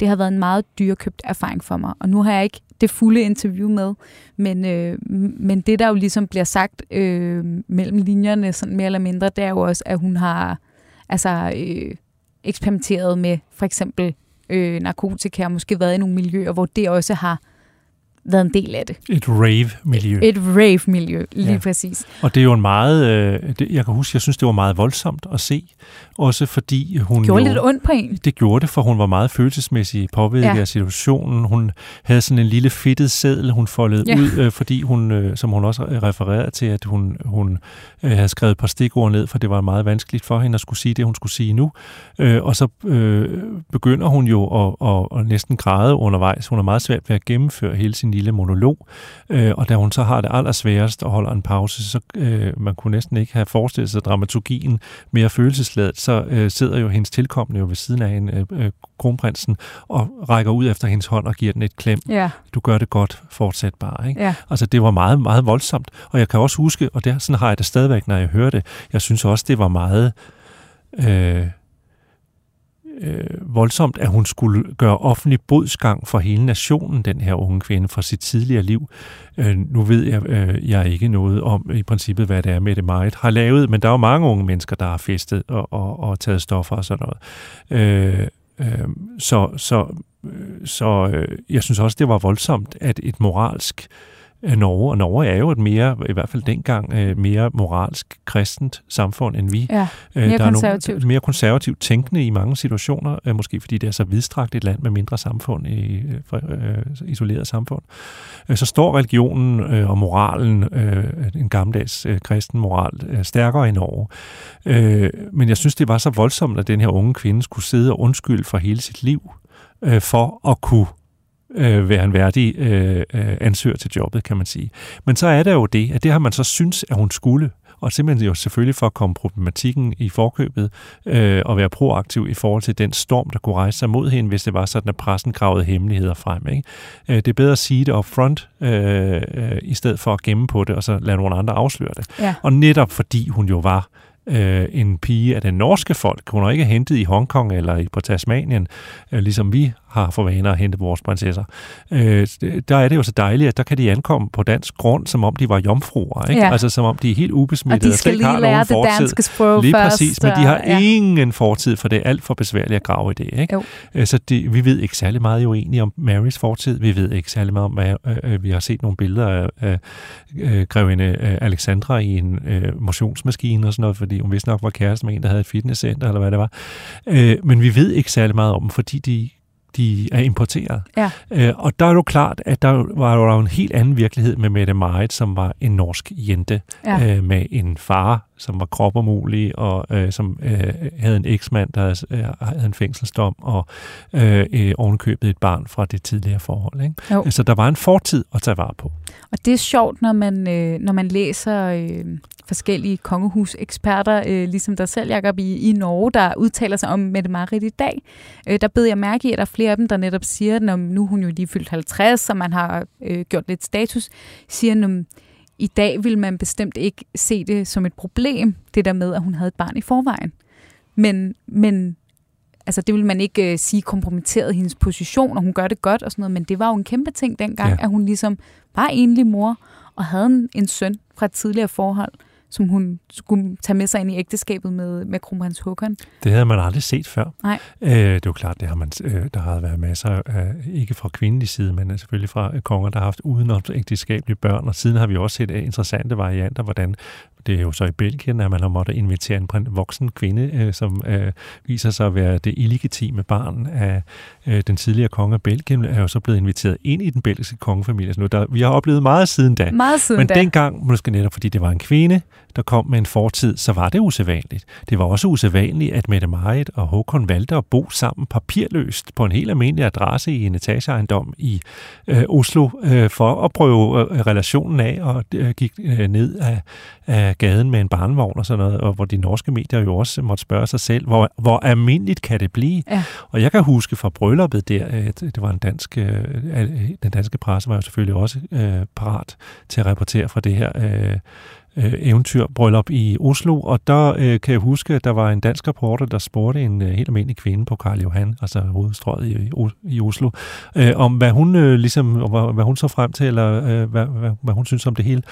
Det 0.00 0.08
har 0.08 0.16
været 0.16 0.32
en 0.32 0.38
meget 0.38 0.64
dyrkøbt 0.78 1.22
erfaring 1.24 1.64
for 1.64 1.76
mig, 1.76 1.94
og 2.00 2.08
nu 2.08 2.22
har 2.22 2.32
jeg 2.32 2.44
ikke 2.44 2.60
det 2.80 2.90
fulde 2.90 3.20
interview 3.20 3.68
med, 3.68 3.94
men, 4.36 4.64
øh, 4.64 4.98
men 5.40 5.60
det, 5.60 5.78
der 5.78 5.88
jo 5.88 5.94
ligesom 5.94 6.26
bliver 6.26 6.44
sagt 6.44 6.82
øh, 6.90 7.44
mellem 7.68 7.98
linjerne, 7.98 8.52
sådan 8.52 8.76
mere 8.76 8.86
eller 8.86 8.98
mindre, 8.98 9.28
det 9.28 9.44
er 9.44 9.48
jo 9.48 9.60
også, 9.60 9.82
at 9.86 9.98
hun 9.98 10.16
har 10.16 10.58
altså, 11.08 11.52
øh, 11.56 11.94
eksperimenteret 12.44 13.18
med 13.18 13.38
for 13.50 13.66
eksempel 13.66 14.14
øh, 14.48 14.80
narkotika, 14.80 15.44
og 15.44 15.52
måske 15.52 15.80
været 15.80 15.94
i 15.94 15.98
nogle 15.98 16.14
miljøer, 16.14 16.52
hvor 16.52 16.66
det 16.66 16.90
også 16.90 17.14
har 17.14 17.40
været 18.24 18.44
en 18.44 18.54
del 18.54 18.74
af 18.74 18.86
det. 18.86 18.96
Et 19.08 19.28
rave-miljø. 19.28 20.20
Et 20.22 20.36
rave-miljø, 20.38 21.24
lige 21.32 21.52
ja. 21.52 21.58
præcis. 21.58 22.04
Og 22.22 22.34
det 22.34 22.40
er 22.40 22.44
jo 22.44 22.52
en 22.52 22.60
meget, 22.60 23.06
øh, 23.06 23.54
det, 23.58 23.68
jeg 23.70 23.84
kan 23.84 23.94
huske, 23.94 24.16
jeg 24.16 24.22
synes, 24.22 24.36
det 24.36 24.46
var 24.46 24.52
meget 24.52 24.76
voldsomt 24.76 25.26
at 25.32 25.40
se, 25.40 25.68
også 26.18 26.46
fordi 26.46 26.96
hun 26.96 27.24
gjorde 27.24 27.42
jo, 27.42 27.48
lidt 27.48 27.64
ondt 27.64 27.82
på 27.82 27.92
en. 27.92 28.18
Det 28.24 28.34
gjorde 28.34 28.60
det, 28.60 28.70
for 28.70 28.82
hun 28.82 28.98
var 28.98 29.06
meget 29.06 29.30
følelsesmæssigt 29.30 30.12
påvirket 30.12 30.46
ja. 30.46 30.60
af 30.60 30.68
situationen. 30.68 31.44
Hun 31.44 31.70
havde 32.02 32.20
sådan 32.20 32.38
en 32.38 32.46
lille 32.46 32.70
fedtet 32.70 33.10
seddel, 33.10 33.50
hun 33.50 33.66
foldede 33.66 34.04
ja. 34.06 34.18
ud, 34.18 34.30
øh, 34.38 34.52
fordi 34.52 34.82
hun, 34.82 35.10
øh, 35.10 35.36
som 35.36 35.50
hun 35.50 35.64
også 35.64 35.82
refererede 35.82 36.50
til, 36.50 36.66
at 36.66 36.84
hun, 36.84 37.16
hun 37.24 37.58
øh, 38.02 38.10
havde 38.10 38.28
skrevet 38.28 38.50
et 38.50 38.58
par 38.58 38.66
stikord 38.66 39.12
ned, 39.12 39.26
for 39.26 39.38
det 39.38 39.50
var 39.50 39.60
meget 39.60 39.84
vanskeligt 39.84 40.24
for 40.24 40.40
hende 40.40 40.54
at 40.56 40.60
skulle 40.60 40.78
sige 40.78 40.94
det, 40.94 41.04
hun 41.04 41.14
skulle 41.14 41.32
sige 41.32 41.52
nu. 41.52 41.72
Øh, 42.18 42.42
og 42.42 42.56
så 42.56 42.68
øh, 42.84 43.42
begynder 43.72 44.06
hun 44.06 44.26
jo 44.26 44.46
at, 44.46 44.88
at, 44.88 45.18
at 45.18 45.26
næsten 45.26 45.56
græde 45.56 45.94
undervejs. 45.94 46.46
Hun 46.46 46.58
er 46.58 46.62
meget 46.62 46.82
svært 46.82 47.08
ved 47.08 47.16
at 47.16 47.24
gennemføre 47.24 47.74
hele 47.74 47.94
sin 47.94 48.11
lille 48.12 48.32
monolog, 48.32 48.86
øh, 49.28 49.52
og 49.56 49.68
da 49.68 49.76
hun 49.76 49.92
så 49.92 50.02
har 50.02 50.20
det 50.20 50.30
allersværest 50.34 51.02
og 51.02 51.10
holder 51.10 51.30
en 51.30 51.42
pause, 51.42 51.90
så 51.90 52.00
øh, 52.16 52.60
man 52.60 52.74
kunne 52.74 52.90
næsten 52.90 53.16
ikke 53.16 53.32
have 53.32 53.46
forestillet 53.46 53.90
sig 53.90 54.04
dramaturgien 54.04 54.80
mere 55.10 55.30
følelsesladet, 55.30 56.00
så 56.00 56.24
øh, 56.28 56.50
sidder 56.50 56.78
jo 56.78 56.88
hendes 56.88 57.10
tilkommende 57.10 57.60
jo 57.60 57.66
ved 57.66 57.76
siden 57.76 58.02
af 58.02 58.08
en 58.08 58.28
øh, 58.28 58.46
øh, 58.52 58.70
kronprinsen 58.98 59.56
og 59.88 60.08
rækker 60.28 60.52
ud 60.52 60.70
efter 60.70 60.88
hendes 60.88 61.06
hånd 61.06 61.26
og 61.26 61.34
giver 61.34 61.52
den 61.52 61.62
et 61.62 61.76
klem. 61.76 61.98
Ja. 62.08 62.30
Du 62.54 62.60
gør 62.60 62.78
det 62.78 62.90
godt, 62.90 63.22
fortsæt 63.30 63.74
bare. 63.74 64.08
Ikke? 64.08 64.22
Ja. 64.22 64.34
Altså 64.50 64.66
det 64.66 64.82
var 64.82 64.90
meget, 64.90 65.20
meget 65.20 65.46
voldsomt, 65.46 65.90
og 66.10 66.18
jeg 66.18 66.28
kan 66.28 66.40
også 66.40 66.56
huske, 66.56 66.90
og 66.92 67.04
det, 67.04 67.22
sådan 67.22 67.38
har 67.38 67.48
jeg 67.48 67.58
det 67.58 67.66
stadigvæk, 67.66 68.08
når 68.08 68.16
jeg 68.16 68.28
hører 68.28 68.50
det, 68.50 68.66
jeg 68.92 69.00
synes 69.00 69.24
også, 69.24 69.44
det 69.48 69.58
var 69.58 69.68
meget... 69.68 70.12
Øh, 70.98 71.46
øh, 73.00 73.54
voldsomt, 73.54 73.98
at 73.98 74.08
hun 74.08 74.26
skulle 74.26 74.74
gøre 74.74 74.98
offentlig 74.98 75.40
bodsgang 75.40 76.08
for 76.08 76.18
hele 76.18 76.46
nationen, 76.46 77.02
den 77.02 77.20
her 77.20 77.34
unge 77.34 77.60
kvinde, 77.60 77.88
fra 77.88 78.02
sit 78.02 78.20
tidligere 78.20 78.62
liv. 78.62 78.88
Øh, 79.38 79.56
nu 79.56 79.82
ved 79.82 80.02
jeg, 80.02 80.26
øh, 80.26 80.70
jeg 80.70 80.88
ikke 80.88 81.08
noget 81.08 81.42
om 81.42 81.70
i 81.74 81.82
princippet, 81.82 82.26
hvad 82.26 82.42
det 82.42 82.52
er, 82.52 82.60
med 82.60 82.76
det 82.76 83.14
har 83.14 83.30
lavet, 83.30 83.70
men 83.70 83.82
der 83.82 83.88
er 83.88 83.92
jo 83.92 83.96
mange 83.96 84.28
unge 84.28 84.44
mennesker, 84.44 84.76
der 84.76 84.86
har 84.86 84.96
festet 84.96 85.42
og, 85.48 85.72
og, 85.72 86.00
og 86.00 86.20
taget 86.20 86.42
stoffer 86.42 86.76
og 86.76 86.84
sådan 86.84 87.06
noget. 87.06 87.18
Øh, 87.70 88.28
øh, 88.60 88.88
så 89.18 89.50
så, 89.56 89.86
øh, 90.24 90.66
så 90.66 91.10
øh, 91.14 91.38
jeg 91.50 91.62
synes 91.62 91.78
også, 91.78 91.96
det 91.98 92.08
var 92.08 92.18
voldsomt, 92.18 92.76
at 92.80 93.00
et 93.02 93.20
moralsk 93.20 93.86
øh, 93.90 94.21
Norge, 94.42 94.90
og 94.90 94.98
Norge 94.98 95.26
er 95.26 95.36
jo 95.36 95.50
et 95.50 95.58
mere, 95.58 95.96
i 96.08 96.12
hvert 96.12 96.28
fald 96.28 96.42
dengang, 96.42 96.92
øh, 96.92 97.18
mere 97.18 97.50
moralsk 97.54 98.18
kristent 98.24 98.82
samfund 98.88 99.36
end 99.36 99.50
vi. 99.50 99.66
Ja, 99.70 99.88
øh, 100.14 100.22
mere 100.22 100.38
der 100.38 100.44
konservativt. 100.44 100.88
Er 100.88 101.00
nogle, 101.00 101.08
mere 101.08 101.20
konservativt 101.20 101.80
tænkende 101.80 102.26
i 102.26 102.30
mange 102.30 102.56
situationer, 102.56 103.18
øh, 103.24 103.36
måske 103.36 103.60
fordi 103.60 103.78
det 103.78 103.86
er 103.86 103.90
så 103.90 104.04
vidstrakt 104.04 104.54
et 104.54 104.64
land 104.64 104.78
med 104.78 104.90
mindre 104.90 105.18
samfund, 105.18 105.66
i 105.66 106.02
isoleret 107.04 107.46
samfund. 107.46 107.82
Så 108.54 108.66
står 108.66 108.96
religionen 108.96 109.60
og 109.84 109.98
moralen, 109.98 110.68
en 111.34 111.48
gammeldags 111.48 112.06
kristen 112.24 112.60
moral, 112.60 113.24
stærkere 113.24 113.68
i 113.68 113.72
Norge. 113.72 114.06
Men 115.32 115.48
jeg 115.48 115.56
synes, 115.56 115.74
det 115.74 115.88
var 115.88 115.98
så 115.98 116.10
voldsomt, 116.10 116.58
at 116.58 116.68
den 116.68 116.80
her 116.80 116.88
unge 116.88 117.14
kvinde 117.14 117.42
skulle 117.42 117.64
sidde 117.64 117.92
og 117.92 118.00
undskylde 118.00 118.44
for 118.44 118.58
hele 118.58 118.80
sit 118.80 119.02
liv, 119.02 119.30
for 120.00 120.50
at 120.50 120.60
kunne 120.60 120.86
øh, 121.54 121.88
være 121.88 122.04
en 122.04 122.12
værdig 122.12 122.58
øh, 122.58 123.02
øh, 123.14 123.36
ansøger 123.40 123.76
til 123.76 123.90
jobbet, 123.96 124.24
kan 124.24 124.36
man 124.36 124.46
sige. 124.46 124.70
Men 125.06 125.16
så 125.16 125.26
er 125.26 125.42
der 125.42 125.52
jo 125.52 125.66
det, 125.66 125.92
at 125.92 126.02
det 126.02 126.12
har 126.12 126.18
man 126.18 126.32
så 126.32 126.44
synes, 126.44 126.84
at 126.90 126.96
hun 126.96 127.10
skulle, 127.10 127.50
og 127.80 127.92
simpelthen 127.92 128.26
jo 128.26 128.34
selvfølgelig 128.34 128.74
for 128.74 128.86
at 128.86 128.94
komme 128.94 129.14
problematikken 129.14 129.94
i 129.98 130.08
forkøbet 130.08 130.70
øh, 131.06 131.42
og 131.46 131.56
være 131.56 131.68
proaktiv 131.68 132.28
i 132.28 132.34
forhold 132.34 132.62
til 132.62 132.78
den 132.78 132.92
storm, 132.92 133.30
der 133.30 133.38
kunne 133.38 133.54
rejse 133.54 133.78
sig 133.78 133.90
mod 133.90 134.10
hende, 134.10 134.28
hvis 134.28 134.42
det 134.42 134.54
var 134.54 134.66
sådan, 134.66 134.88
at 134.88 134.96
pressen 134.96 135.32
gravede 135.32 135.64
hemmeligheder 135.64 136.14
frem. 136.14 136.48
Ikke? 136.48 136.62
Øh, 137.08 137.16
det 137.16 137.28
er 137.28 137.32
bedre 137.32 137.52
at 137.52 137.58
sige 137.58 137.84
det 137.84 137.94
up 137.94 138.04
front, 138.04 138.48
øh, 138.60 139.22
øh, 139.34 139.58
i 139.62 139.74
stedet 139.74 140.00
for 140.00 140.12
at 140.12 140.22
gemme 140.22 140.46
på 140.46 140.64
det, 140.64 140.76
og 140.76 140.82
så 140.82 140.98
lade 141.02 141.16
nogle 141.16 141.36
andre 141.36 141.54
afsløre 141.54 141.92
det. 141.96 142.06
Ja. 142.18 142.34
Og 142.42 142.52
netop 142.52 142.90
fordi 142.90 143.28
hun 143.28 143.48
jo 143.48 143.58
var 143.58 143.88
øh, 144.26 144.68
en 144.72 144.98
pige 144.98 145.36
af 145.36 145.42
den 145.42 145.54
norske 145.54 145.94
folk. 145.94 146.30
Hun 146.30 146.44
er 146.44 146.50
ikke 146.50 146.64
hentet 146.64 146.96
i 146.96 147.04
Hongkong 147.04 147.52
eller 147.52 147.84
på 147.92 148.00
Tasmanien, 148.00 148.66
øh, 149.12 149.20
ligesom 149.20 149.52
vi 149.52 149.72
har 149.92 150.10
for 150.10 150.24
vaner 150.24 150.52
at 150.52 150.58
hente 150.58 150.78
vores 150.78 151.02
prinsesser. 151.02 151.44
Øh, 151.90 152.26
der 152.68 152.76
er 152.76 152.88
det 152.88 152.96
jo 152.96 153.02
så 153.02 153.12
dejligt, 153.16 153.48
at 153.48 153.56
der 153.56 153.62
kan 153.62 153.78
de 153.78 153.90
ankomme 153.90 154.28
på 154.32 154.42
dansk 154.42 154.74
grund, 154.74 155.06
som 155.06 155.24
om 155.24 155.36
de 155.36 155.48
var 155.48 155.60
jomfruer. 155.64 156.30
Ikke? 156.30 156.42
Ja. 156.42 156.52
Altså 156.52 156.68
som 156.68 156.84
om 156.84 156.96
de 156.96 157.10
er 157.10 157.14
helt 157.14 157.32
ubesmittede. 157.32 157.90
Og 157.90 157.92
de 157.92 157.98
skal 157.98 158.16
lige 158.16 158.40
lære 158.40 158.64
det 158.64 158.76
danske 158.98 159.22
sprog 159.22 159.62
lige 159.62 159.74
først. 159.74 159.92
præcis, 159.92 160.22
men 160.22 160.32
de 160.32 160.36
har 160.36 160.60
ja. 160.66 160.78
ingen 160.78 161.32
fortid, 161.32 161.76
for 161.76 161.88
det 161.88 161.96
er 161.98 162.02
alt 162.02 162.22
for 162.22 162.34
besværligt 162.34 162.74
at 162.74 162.82
grave 162.82 163.10
i 163.10 163.14
det. 163.14 163.40
Ikke? 163.40 163.54
Jo. 163.54 163.62
Øh, 163.94 164.06
så 164.06 164.18
det, 164.28 164.54
vi 164.54 164.64
ved 164.64 164.78
ikke 164.78 164.96
særlig 164.96 165.22
meget 165.22 165.42
jo 165.42 165.54
egentlig 165.54 165.82
om 165.82 165.92
Marys 165.96 166.38
fortid. 166.38 166.78
Vi 166.78 166.96
ved 166.96 167.12
ikke 167.12 167.30
særlig 167.30 167.52
meget 167.52 167.64
om, 167.64 167.72
hvad, 167.72 167.94
øh, 168.06 168.16
øh 168.22 168.42
vi 168.42 168.50
har 168.50 168.60
set 168.60 168.82
nogle 168.82 168.96
billeder 168.96 169.28
af 169.28 169.48
øh, 169.62 169.78
øh, 170.38 170.66
grevinde 170.68 171.04
øh, 171.04 171.38
Alexandra 171.40 171.98
i 171.98 172.18
en 172.18 172.38
øh, 172.46 172.82
motionsmaskine 172.82 173.66
og 173.66 173.72
sådan 173.72 173.80
noget, 173.82 173.96
fordi 173.96 174.20
hun 174.20 174.32
vist 174.32 174.46
nok 174.46 174.62
var 174.62 174.70
kæreste 174.70 175.06
med 175.06 175.14
en, 175.14 175.22
der 175.22 175.28
havde 175.28 175.40
et 175.40 175.46
fitnesscenter, 175.46 176.08
eller 176.08 176.20
hvad 176.20 176.30
det 176.30 176.38
var. 176.38 176.52
Øh, 177.06 177.36
men 177.44 177.60
vi 177.60 177.74
ved 177.74 177.92
ikke 177.92 178.12
særlig 178.12 178.34
meget 178.34 178.52
om 178.52 178.60
dem, 178.60 178.70
fordi 178.70 178.98
de 178.98 179.30
de 179.76 180.08
er 180.12 180.20
importeret. 180.20 180.82
Ja. 180.96 181.10
Øh, 181.30 181.52
og 181.56 181.80
der 181.80 181.86
er 181.86 181.92
jo 181.92 182.02
klart, 182.02 182.42
at 182.46 182.62
der 182.62 182.84
var 182.96 183.14
jo 183.14 183.38
en 183.38 183.46
helt 183.46 183.72
anden 183.72 183.96
virkelighed 183.96 184.36
med 184.36 184.50
Mette 184.50 184.74
Marit, 184.74 185.12
som 185.12 185.36
var 185.36 185.54
en 185.60 185.76
norsk 185.76 186.12
jente, 186.16 186.60
ja. 186.86 187.16
øh, 187.16 187.24
med 187.24 187.46
en 187.50 187.76
far, 187.76 188.26
som 188.36 188.60
var 188.60 188.66
kroppermulig, 188.66 189.58
og 189.58 189.86
øh, 189.90 190.12
som 190.12 190.38
øh, 190.42 190.74
havde 190.98 191.16
en 191.16 191.24
eksmand, 191.24 191.72
der 191.72 191.80
havde, 191.80 191.96
øh, 192.10 192.24
havde 192.40 192.66
en 192.66 192.74
fængselsdom, 192.74 193.34
og 193.42 193.66
øh, 194.12 194.46
øh, 194.52 194.72
ovenkøbet 194.78 195.30
et 195.30 195.38
barn 195.38 195.66
fra 195.66 195.84
det 195.84 196.02
tidligere 196.02 196.40
forhold. 196.40 196.80
Ikke? 196.82 197.30
Så 197.30 197.42
der 197.42 197.54
var 197.54 197.68
en 197.68 197.76
fortid 197.76 198.24
at 198.34 198.42
tage 198.42 198.56
vare 198.56 198.74
på. 198.78 198.92
Og 199.32 199.38
det 199.44 199.52
er 199.52 199.58
sjovt, 199.58 200.02
når 200.02 200.12
man, 200.12 200.48
øh, 200.48 200.80
når 200.80 200.92
man 200.92 201.08
læser 201.08 201.66
øh, 201.66 202.04
forskellige 202.46 202.96
kongehuseksperter, 202.96 204.22
øh, 204.26 204.48
ligesom 204.48 204.76
der 204.76 204.86
selv, 204.86 205.10
Jacob, 205.10 205.38
i, 205.38 205.70
i 205.70 205.72
Norge, 205.72 206.10
der 206.10 206.34
udtaler 206.36 206.76
sig 206.76 206.88
om 206.88 206.98
Mette 206.98 207.30
Marit 207.30 207.62
i 207.62 207.68
dag. 207.68 208.02
Øh, 208.48 208.58
der 208.60 208.68
beder 208.68 208.86
jeg 208.86 208.98
mærke 208.98 209.28
i, 209.28 209.32
at 209.32 209.38
der 209.38 209.42
er 209.42 209.46
flere 209.46 209.70
af 209.70 209.76
dem, 209.76 209.88
der 209.88 209.96
netop 209.96 210.24
siger, 210.24 210.56
at 210.56 210.78
nu 210.78 211.02
er 211.02 211.06
hun 211.06 211.22
jo 211.22 211.28
lige 211.28 211.46
fyldt 211.46 211.68
50, 211.68 212.20
så 212.20 212.34
man 212.34 212.52
har 212.52 212.86
øh, 213.02 213.20
gjort 213.28 213.44
lidt 213.48 213.64
status, 213.64 214.08
siger, 214.48 214.84
at 214.84 215.04
i 215.58 215.66
dag 215.66 216.04
vil 216.04 216.18
man 216.18 216.38
bestemt 216.38 216.76
ikke 216.76 217.04
se 217.14 217.44
det 217.44 217.68
som 217.68 217.86
et 217.86 217.92
problem, 217.92 218.54
det 218.74 218.84
der 218.84 218.92
med, 218.92 219.14
at 219.14 219.22
hun 219.22 219.34
havde 219.34 219.48
et 219.48 219.54
barn 219.54 219.76
i 219.76 219.80
forvejen. 219.80 220.32
Men, 220.94 221.34
men 221.46 221.96
altså 222.66 222.80
det 222.80 222.94
vil 222.94 223.04
man 223.06 223.20
ikke 223.20 223.52
øh, 223.52 223.58
sige 223.58 223.82
kompromitteret 223.82 224.54
hendes 224.54 224.74
position, 224.74 225.36
og 225.36 225.42
hun 225.42 225.52
gør 225.52 225.68
det 225.68 225.82
godt 225.82 226.02
og 226.02 226.12
sådan 226.12 226.22
noget, 226.22 226.30
men 226.30 226.44
det 226.44 226.58
var 226.58 226.68
jo 226.68 226.74
en 226.74 226.84
kæmpe 226.84 227.10
ting 227.10 227.38
dengang, 227.38 227.70
ja. 227.70 227.84
at 227.84 227.88
hun 227.88 228.04
ligesom 228.04 228.38
var 228.74 228.86
enlig 228.86 229.26
mor 229.26 229.56
og 229.96 230.04
havde 230.04 230.26
en, 230.26 230.48
en 230.54 230.68
søn 230.68 230.94
fra 231.16 231.26
et 231.26 231.32
tidligere 231.32 231.68
forhold 231.68 232.12
som 232.52 232.68
hun 232.68 233.00
skulle 233.10 233.56
tage 233.62 233.76
med 233.76 233.86
sig 233.86 234.00
ind 234.00 234.10
i 234.10 234.16
ægteskabet 234.16 234.72
med, 234.72 235.04
med 235.04 235.20
kronprins 235.20 235.60
Håkon. 235.60 235.96
Det 236.24 236.32
havde 236.32 236.44
man 236.44 236.58
aldrig 236.58 236.82
set 236.82 237.06
før. 237.06 237.24
Nej. 237.42 237.58
Øh, 237.80 237.90
det 237.90 238.14
er 238.14 238.20
jo 238.26 238.32
klart, 238.32 238.60
det 238.60 238.68
har 238.68 238.74
man, 238.74 238.90
øh, 239.04 239.26
der 239.34 239.40
har 239.40 239.60
været 239.60 239.80
masser 239.80 240.22
af, 240.26 240.54
ikke 240.72 240.94
fra 240.94 241.08
kvindelig 241.12 241.48
side, 241.48 241.72
men 241.72 241.98
selvfølgelig 241.98 242.28
fra 242.28 242.60
konger, 242.60 242.90
der 242.90 242.98
har 242.98 243.04
haft 243.04 243.20
udenomsægteskabelige 243.24 244.36
børn, 244.36 244.68
og 244.68 244.74
siden 244.74 244.96
har 244.96 245.06
vi 245.06 245.16
også 245.16 245.36
set 245.36 245.50
interessante 245.50 246.16
varianter, 246.16 246.62
hvordan 246.62 246.94
det 247.46 247.54
er 247.54 247.60
jo 247.60 247.72
så 247.72 247.84
i 247.84 247.90
Belgien, 247.90 248.40
at 248.40 248.50
man 248.50 248.60
har 248.60 248.68
måttet 248.68 248.94
invitere 248.94 249.36
en 249.38 249.48
voksen 249.70 250.10
kvinde, 250.10 250.50
øh, 250.54 250.72
som 250.72 251.02
øh, 251.06 251.32
viser 251.66 251.90
sig 251.90 252.06
at 252.06 252.14
være 252.14 252.38
det 252.38 252.54
illegitime 252.56 253.22
barn 253.22 253.66
af 253.66 254.02
øh, 254.46 254.62
den 254.66 254.76
tidligere 254.76 255.08
konge 255.08 255.34
af 255.34 255.42
Belgien, 255.42 255.84
er 255.84 256.00
jo 256.00 256.08
så 256.08 256.20
blevet 256.20 256.38
inviteret 256.38 256.76
ind 256.84 257.02
i 257.02 257.10
den 257.10 257.22
belgiske 257.22 257.56
kongefamilie. 257.56 258.14
Så 258.14 258.20
nu, 258.20 258.26
der, 258.26 258.46
vi 258.52 258.60
har 258.60 258.68
oplevet 258.68 259.02
meget 259.02 259.28
siden 259.28 259.54
da. 259.54 259.70
Meget 259.70 260.00
siden 260.00 260.18
Men 260.18 260.26
da. 260.26 260.34
dengang, 260.34 260.86
måske 260.86 261.10
netop 261.10 261.32
fordi 261.32 261.48
det 261.48 261.60
var 261.60 261.70
en 261.70 261.78
kvinde, 261.78 262.20
der 262.56 262.62
kom 262.62 262.86
med 262.86 262.98
en 262.98 263.06
fortid, 263.06 263.56
så 263.56 263.72
var 263.72 263.88
det 263.88 263.98
usædvanligt. 263.98 264.64
Det 264.90 264.98
var 264.98 265.04
også 265.04 265.28
usædvanligt, 265.28 265.94
at 265.94 266.08
Mette 266.08 266.26
Marit 266.26 266.70
og 266.74 266.86
Håkon 266.86 267.28
valgte 267.28 267.56
at 267.56 267.66
bo 267.66 267.90
sammen 267.90 268.26
papirløst 268.26 269.14
på 269.14 269.24
en 269.24 269.32
helt 269.32 269.50
almindelig 269.50 269.84
adresse 269.84 270.32
i 270.32 270.46
en 270.46 270.54
etageejendom 270.54 271.34
i 271.38 271.60
øh, 272.06 272.24
Oslo 272.28 272.68
øh, 272.82 273.10
for 273.10 273.44
at 273.44 273.52
prøve 273.52 274.00
øh, 274.00 274.20
relationen 274.20 274.80
af 274.80 274.98
og 275.02 275.24
øh, 275.34 275.50
gik 275.50 275.72
øh, 275.78 276.08
ned 276.08 276.38
af, 276.38 276.62
af 277.06 277.38
gaden 277.38 277.70
med 277.70 277.80
en 277.80 277.88
barnvogn 277.88 278.38
og 278.38 278.46
sådan 278.46 278.64
noget, 278.64 278.80
og 278.80 278.92
hvor 278.92 279.04
de 279.04 279.16
norske 279.16 279.52
medier 279.52 279.80
jo 279.80 279.96
også 279.96 280.22
måtte 280.22 280.42
spørge 280.42 280.66
sig 280.66 280.80
selv, 280.80 281.06
hvor, 281.06 281.28
hvor 281.38 281.58
almindeligt 281.58 282.22
kan 282.22 282.40
det 282.40 282.52
blive? 282.52 282.82
Ja. 282.90 283.04
Og 283.30 283.42
jeg 283.42 283.52
kan 283.52 283.62
huske 283.62 283.96
fra 283.96 284.08
brylluppet 284.08 284.68
der, 284.68 284.86
at 284.86 285.20
det 285.20 285.42
var 285.42 285.50
en 285.50 285.58
dansk, 285.58 285.98
øh, 285.98 286.24
den 287.02 287.10
danske 287.10 287.38
presse 287.38 287.68
var 287.68 287.74
jo 287.74 287.80
selvfølgelig 287.80 288.14
også 288.14 288.38
øh, 288.52 288.86
parat 288.96 289.36
til 289.68 289.80
at 289.80 289.86
rapportere 289.86 290.28
fra 290.28 290.40
det 290.40 290.54
her 290.54 290.72
øh, 290.74 291.18
øh, 291.76 291.92
eventyrbryllup 291.98 292.90
i 292.90 293.16
Oslo, 293.20 293.60
og 293.60 293.80
der 293.86 294.14
øh, 294.18 294.40
kan 294.40 294.52
jeg 294.52 294.60
huske, 294.60 294.94
at 294.94 295.04
der 295.04 295.10
var 295.10 295.30
en 295.30 295.40
dansk 295.40 295.68
reporter, 295.68 296.06
der 296.06 296.18
spurgte 296.18 296.62
en 296.62 296.82
øh, 296.82 296.88
helt 296.88 297.08
almindelig 297.08 297.36
kvinde 297.36 297.64
på 297.64 297.76
Karl 297.76 298.00
Johan, 298.00 298.34
altså 298.42 298.60
hovedstrøget 298.60 299.26
i, 299.26 299.50
i 299.82 300.00
Oslo, 300.00 300.30
øh, 300.76 300.92
om 300.96 301.14
hvad 301.14 301.30
hun 301.30 301.56
øh, 301.56 301.74
ligesom, 301.74 302.06
hvad, 302.06 302.54
hvad 302.54 302.64
hun 302.64 302.76
så 302.76 302.88
frem 302.88 303.12
til, 303.12 303.26
eller 303.26 303.64
øh, 303.64 303.90
hvad, 303.90 304.06
hvad, 304.06 304.30
hvad 304.42 304.54
hun 304.54 304.66
synes 304.66 304.86
om 304.86 304.94
det 304.94 305.04
hele. 305.04 305.22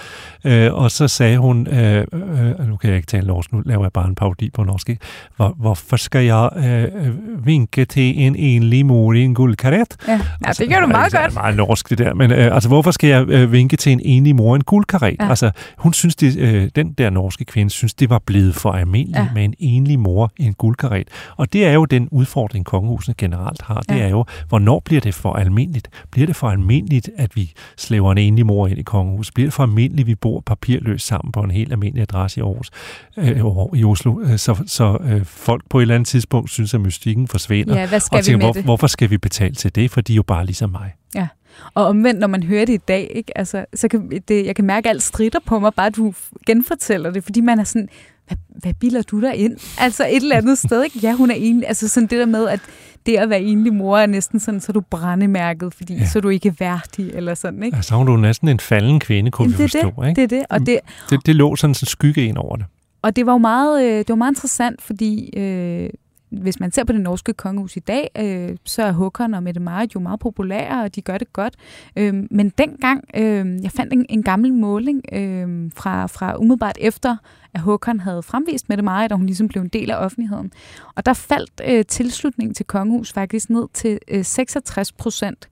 Øh, 0.44 0.75
og 0.75 0.90
så 0.90 1.09
sagde 1.09 1.38
hun, 1.38 1.66
øh, 1.66 2.06
øh, 2.12 2.68
nu 2.68 2.76
kan 2.76 2.90
jeg 2.90 2.97
ikke 2.97 3.06
tale 3.06 3.26
norsk, 3.26 3.52
nu 3.52 3.62
laver 3.66 3.85
jeg 3.85 3.92
bare 3.92 4.09
en 4.09 4.14
parodi 4.14 4.50
på 4.50 4.64
norsk, 4.64 4.90
hvor, 5.37 5.54
hvorfor 5.59 5.97
skal 5.97 6.25
jeg 6.25 6.50
øh, 6.56 7.47
vinke 7.47 7.85
til 7.85 8.20
en 8.20 8.37
enlig 8.37 8.87
mor 8.87 9.12
i 9.12 9.20
en 9.20 9.35
guldkaret? 9.35 9.97
Ja, 10.09 10.12
ja 10.12 10.20
altså, 10.44 10.62
det 10.62 10.73
gør 10.73 10.80
du 10.80 10.87
meget 10.87 11.04
altså, 11.04 11.18
godt. 11.18 11.30
Det 11.30 11.37
er 11.37 11.42
meget 11.42 11.56
norsk 11.56 11.90
det 11.90 11.99
der, 11.99 12.14
men 12.14 12.32
øh, 12.32 12.54
altså 12.54 12.68
hvorfor 12.68 12.90
skal 12.90 13.11
jeg 13.11 13.28
øh, 13.28 13.52
vinke 13.52 13.76
til 13.76 13.92
en 13.92 14.00
enlig 14.04 14.37
mor 14.37 14.54
i 14.54 14.56
en 14.56 14.64
guldkaret? 14.64 15.16
Ja. 15.20 15.28
Altså 15.28 15.50
hun 15.78 15.92
synes, 15.92 16.16
det 16.16 16.29
øh, 16.37 16.70
den 16.75 16.92
der 16.92 17.10
norske 17.10 17.44
kvinde 17.44 17.70
synes, 17.70 17.94
det 17.94 18.10
var 18.10 18.18
blevet 18.26 18.54
for 18.54 18.72
almindeligt 18.72 19.18
ja. 19.18 19.28
med 19.34 19.44
en 19.44 19.54
enlig 19.58 19.99
mor 19.99 20.32
i 20.38 20.44
en 20.44 20.54
guldkaret. 20.54 21.08
Og 21.37 21.52
det 21.52 21.66
er 21.66 21.72
jo 21.72 21.84
den 21.84 22.08
udfordring, 22.10 22.64
kongehuset 22.64 23.16
generelt 23.16 23.62
har. 23.62 23.80
Det 23.80 23.96
ja. 23.96 24.02
er 24.02 24.08
jo, 24.08 24.25
hvornår 24.49 24.80
bliver 24.84 25.00
det 25.00 25.14
for 25.14 25.32
almindeligt? 25.32 25.88
Bliver 26.10 26.26
det 26.26 26.37
for 26.37 26.49
almindeligt, 26.49 27.10
at 27.16 27.37
vi 27.37 27.52
slæver 27.76 28.12
en 28.12 28.18
enlig 28.18 28.46
mor 28.46 28.66
ind 28.66 28.78
i 28.78 28.82
kongehuset? 28.82 29.34
Bliver 29.34 29.46
det 29.46 29.54
for 29.54 29.62
almindeligt, 29.62 30.00
at 30.00 30.06
vi 30.06 30.14
bor 30.14 30.40
papirløst 30.40 31.06
sammen 31.06 31.32
på 31.32 31.40
en 31.40 31.50
helt 31.50 31.72
almindelig 31.72 32.02
adresse 32.02 32.40
i, 32.40 32.42
Aarhus, 32.42 32.70
øh, 33.16 33.80
i 33.80 33.84
Oslo? 33.84 34.20
Øh, 34.20 34.38
så, 34.38 34.62
så 34.66 34.99
øh, 35.04 35.25
folk 35.25 35.62
på 35.70 35.78
et 35.78 35.82
eller 35.82 35.94
andet 35.94 36.08
tidspunkt 36.08 36.50
synes, 36.50 36.75
at 36.75 36.80
mystikken 36.80 37.28
forsvinder. 37.28 37.80
Ja, 37.80 37.88
hvad 37.88 38.00
skal 38.00 38.18
og 38.18 38.25
tænker, 38.25 38.38
vi 38.38 38.40
med 38.40 38.46
hvor, 38.46 38.52
det? 38.52 38.64
hvorfor 38.64 38.87
skal 38.87 39.10
vi 39.10 39.18
betale 39.18 39.54
til 39.54 39.75
det? 39.75 39.90
For 39.90 40.00
de 40.00 40.12
er 40.12 40.16
jo 40.16 40.22
bare 40.22 40.46
ligesom 40.46 40.70
mig. 40.70 40.92
Ja. 41.14 41.26
Og 41.75 41.87
omvendt, 41.87 42.21
når 42.21 42.26
man 42.26 42.42
hører 42.42 42.64
det 42.64 42.73
i 42.73 42.80
dag, 42.88 43.12
ikke? 43.14 43.38
Altså, 43.38 43.64
så 43.75 43.88
kan 43.88 44.23
det, 44.28 44.47
jeg 44.47 44.57
kan 44.57 44.64
mærke, 44.64 44.88
at 44.88 44.95
alt 44.95 45.02
strider 45.02 45.38
på 45.47 45.59
mig, 45.59 45.75
bare 45.75 45.90
du 45.90 46.12
genfortæller 46.47 47.11
det, 47.11 47.25
fordi 47.25 47.40
man 47.40 47.59
er 47.59 47.64
sådan, 47.64 47.88
hvad, 48.26 48.37
hvad 48.49 48.75
bilder 48.75 49.02
du 49.02 49.21
der 49.21 49.33
ind? 49.33 49.57
Altså 49.78 50.07
et 50.07 50.16
eller 50.16 50.37
andet 50.37 50.59
sted, 50.59 50.85
ikke? 50.85 50.99
Ja, 51.02 51.12
hun 51.12 51.30
er 51.30 51.35
enlig. 51.35 51.69
Altså 51.69 51.88
sådan 51.88 52.07
det 52.07 52.19
der 52.19 52.26
med, 52.26 52.49
at 52.49 52.61
det 53.07 53.16
at 53.16 53.30
være 53.30 53.42
enlig 53.42 53.75
mor 53.75 53.99
er 53.99 54.07
næsten 54.07 54.40
sådan, 54.40 54.61
så 54.61 54.66
er 54.69 54.73
du 54.73 54.80
brændemærket, 54.80 55.75
fordi 55.75 55.95
ja. 55.95 56.07
så 56.07 56.19
er 56.19 56.21
du 56.21 56.28
ikke 56.28 56.54
værdig, 56.61 57.11
eller 57.14 57.35
sådan, 57.35 57.62
ikke? 57.62 57.76
Altså, 57.76 57.95
hun 57.95 58.09
er 58.09 58.12
du 58.12 58.16
næsten 58.16 58.49
en 58.49 58.61
falden 58.61 59.00
kvinde, 59.00 59.30
kunne 59.30 59.45
Jamen, 59.45 59.59
vi 59.59 59.62
forstå, 59.62 59.92
det, 60.00 60.09
ikke? 60.09 60.23
Det 60.23 60.33
er 60.33 60.38
det, 60.38 60.47
og 60.50 60.61
det... 60.61 60.78
Det, 61.11 61.26
det 61.26 61.37
lå 61.37 61.57
sådan 61.57 61.71
en 61.71 61.75
skygge 61.75 62.25
ind 62.25 62.37
over 62.37 62.57
det. 62.57 62.66
Og 63.02 63.16
det 63.16 63.26
var 63.26 63.33
jo 63.33 63.38
meget, 63.38 63.85
øh, 63.85 63.99
det 63.99 64.09
var 64.09 64.14
meget 64.14 64.33
interessant, 64.33 64.83
fordi 64.83 65.38
øh, 65.38 65.90
hvis 66.30 66.60
man 66.60 66.72
ser 66.72 66.84
på 66.84 66.92
det 66.92 67.00
norske 67.00 67.32
kongehus 67.32 67.76
i 67.76 67.80
dag, 67.80 68.10
øh, 68.18 68.56
så 68.64 68.82
er 68.82 68.92
Håkon 68.92 69.34
og 69.34 69.42
Mette 69.42 69.60
Marit 69.60 69.94
jo 69.94 70.00
meget 70.00 70.20
populære, 70.20 70.84
og 70.84 70.94
de 70.94 71.02
gør 71.02 71.18
det 71.18 71.32
godt. 71.32 71.54
Øh, 71.96 72.14
men 72.30 72.52
dengang, 72.58 73.04
øh, 73.16 73.62
jeg 73.62 73.70
fandt 73.70 73.92
en, 73.92 74.06
en 74.08 74.22
gammel 74.22 74.54
måling 74.54 75.02
øh, 75.12 75.70
fra, 75.75 76.06
fra 76.06 76.37
umiddelbart 76.37 76.76
efter, 76.80 77.16
at 77.54 77.60
Håkon 77.60 78.00
havde 78.00 78.22
fremvist 78.22 78.68
Mette 78.68 78.84
Marit, 78.84 79.12
og 79.12 79.18
hun 79.18 79.26
ligesom 79.26 79.49
blev 79.49 79.62
en 79.62 79.68
del 79.68 79.90
af 79.90 80.04
offentligheden. 80.04 80.52
Og 80.94 81.06
der 81.06 81.12
faldt 81.12 81.60
øh, 81.66 81.84
tilslutningen 81.84 82.54
til 82.54 82.66
kongehus 82.66 83.12
faktisk 83.12 83.50
ned 83.50 83.66
til 83.75 83.99
øh, 84.08 84.25
66 84.25 84.92
procent 84.92 85.49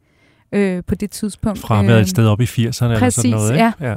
øh, 0.53 0.83
på 0.87 0.95
det 0.95 1.11
tidspunkt. 1.11 1.59
Fra 1.59 1.81
at 1.81 1.87
været 1.87 2.01
et 2.01 2.09
sted 2.09 2.27
op 2.27 2.41
i 2.41 2.45
80'erne 2.45 2.85
eller 2.85 3.11
sådan 3.11 3.31
noget, 3.31 3.53
ikke? 3.53 3.65
Ja. 3.65 3.73
ja. 3.81 3.95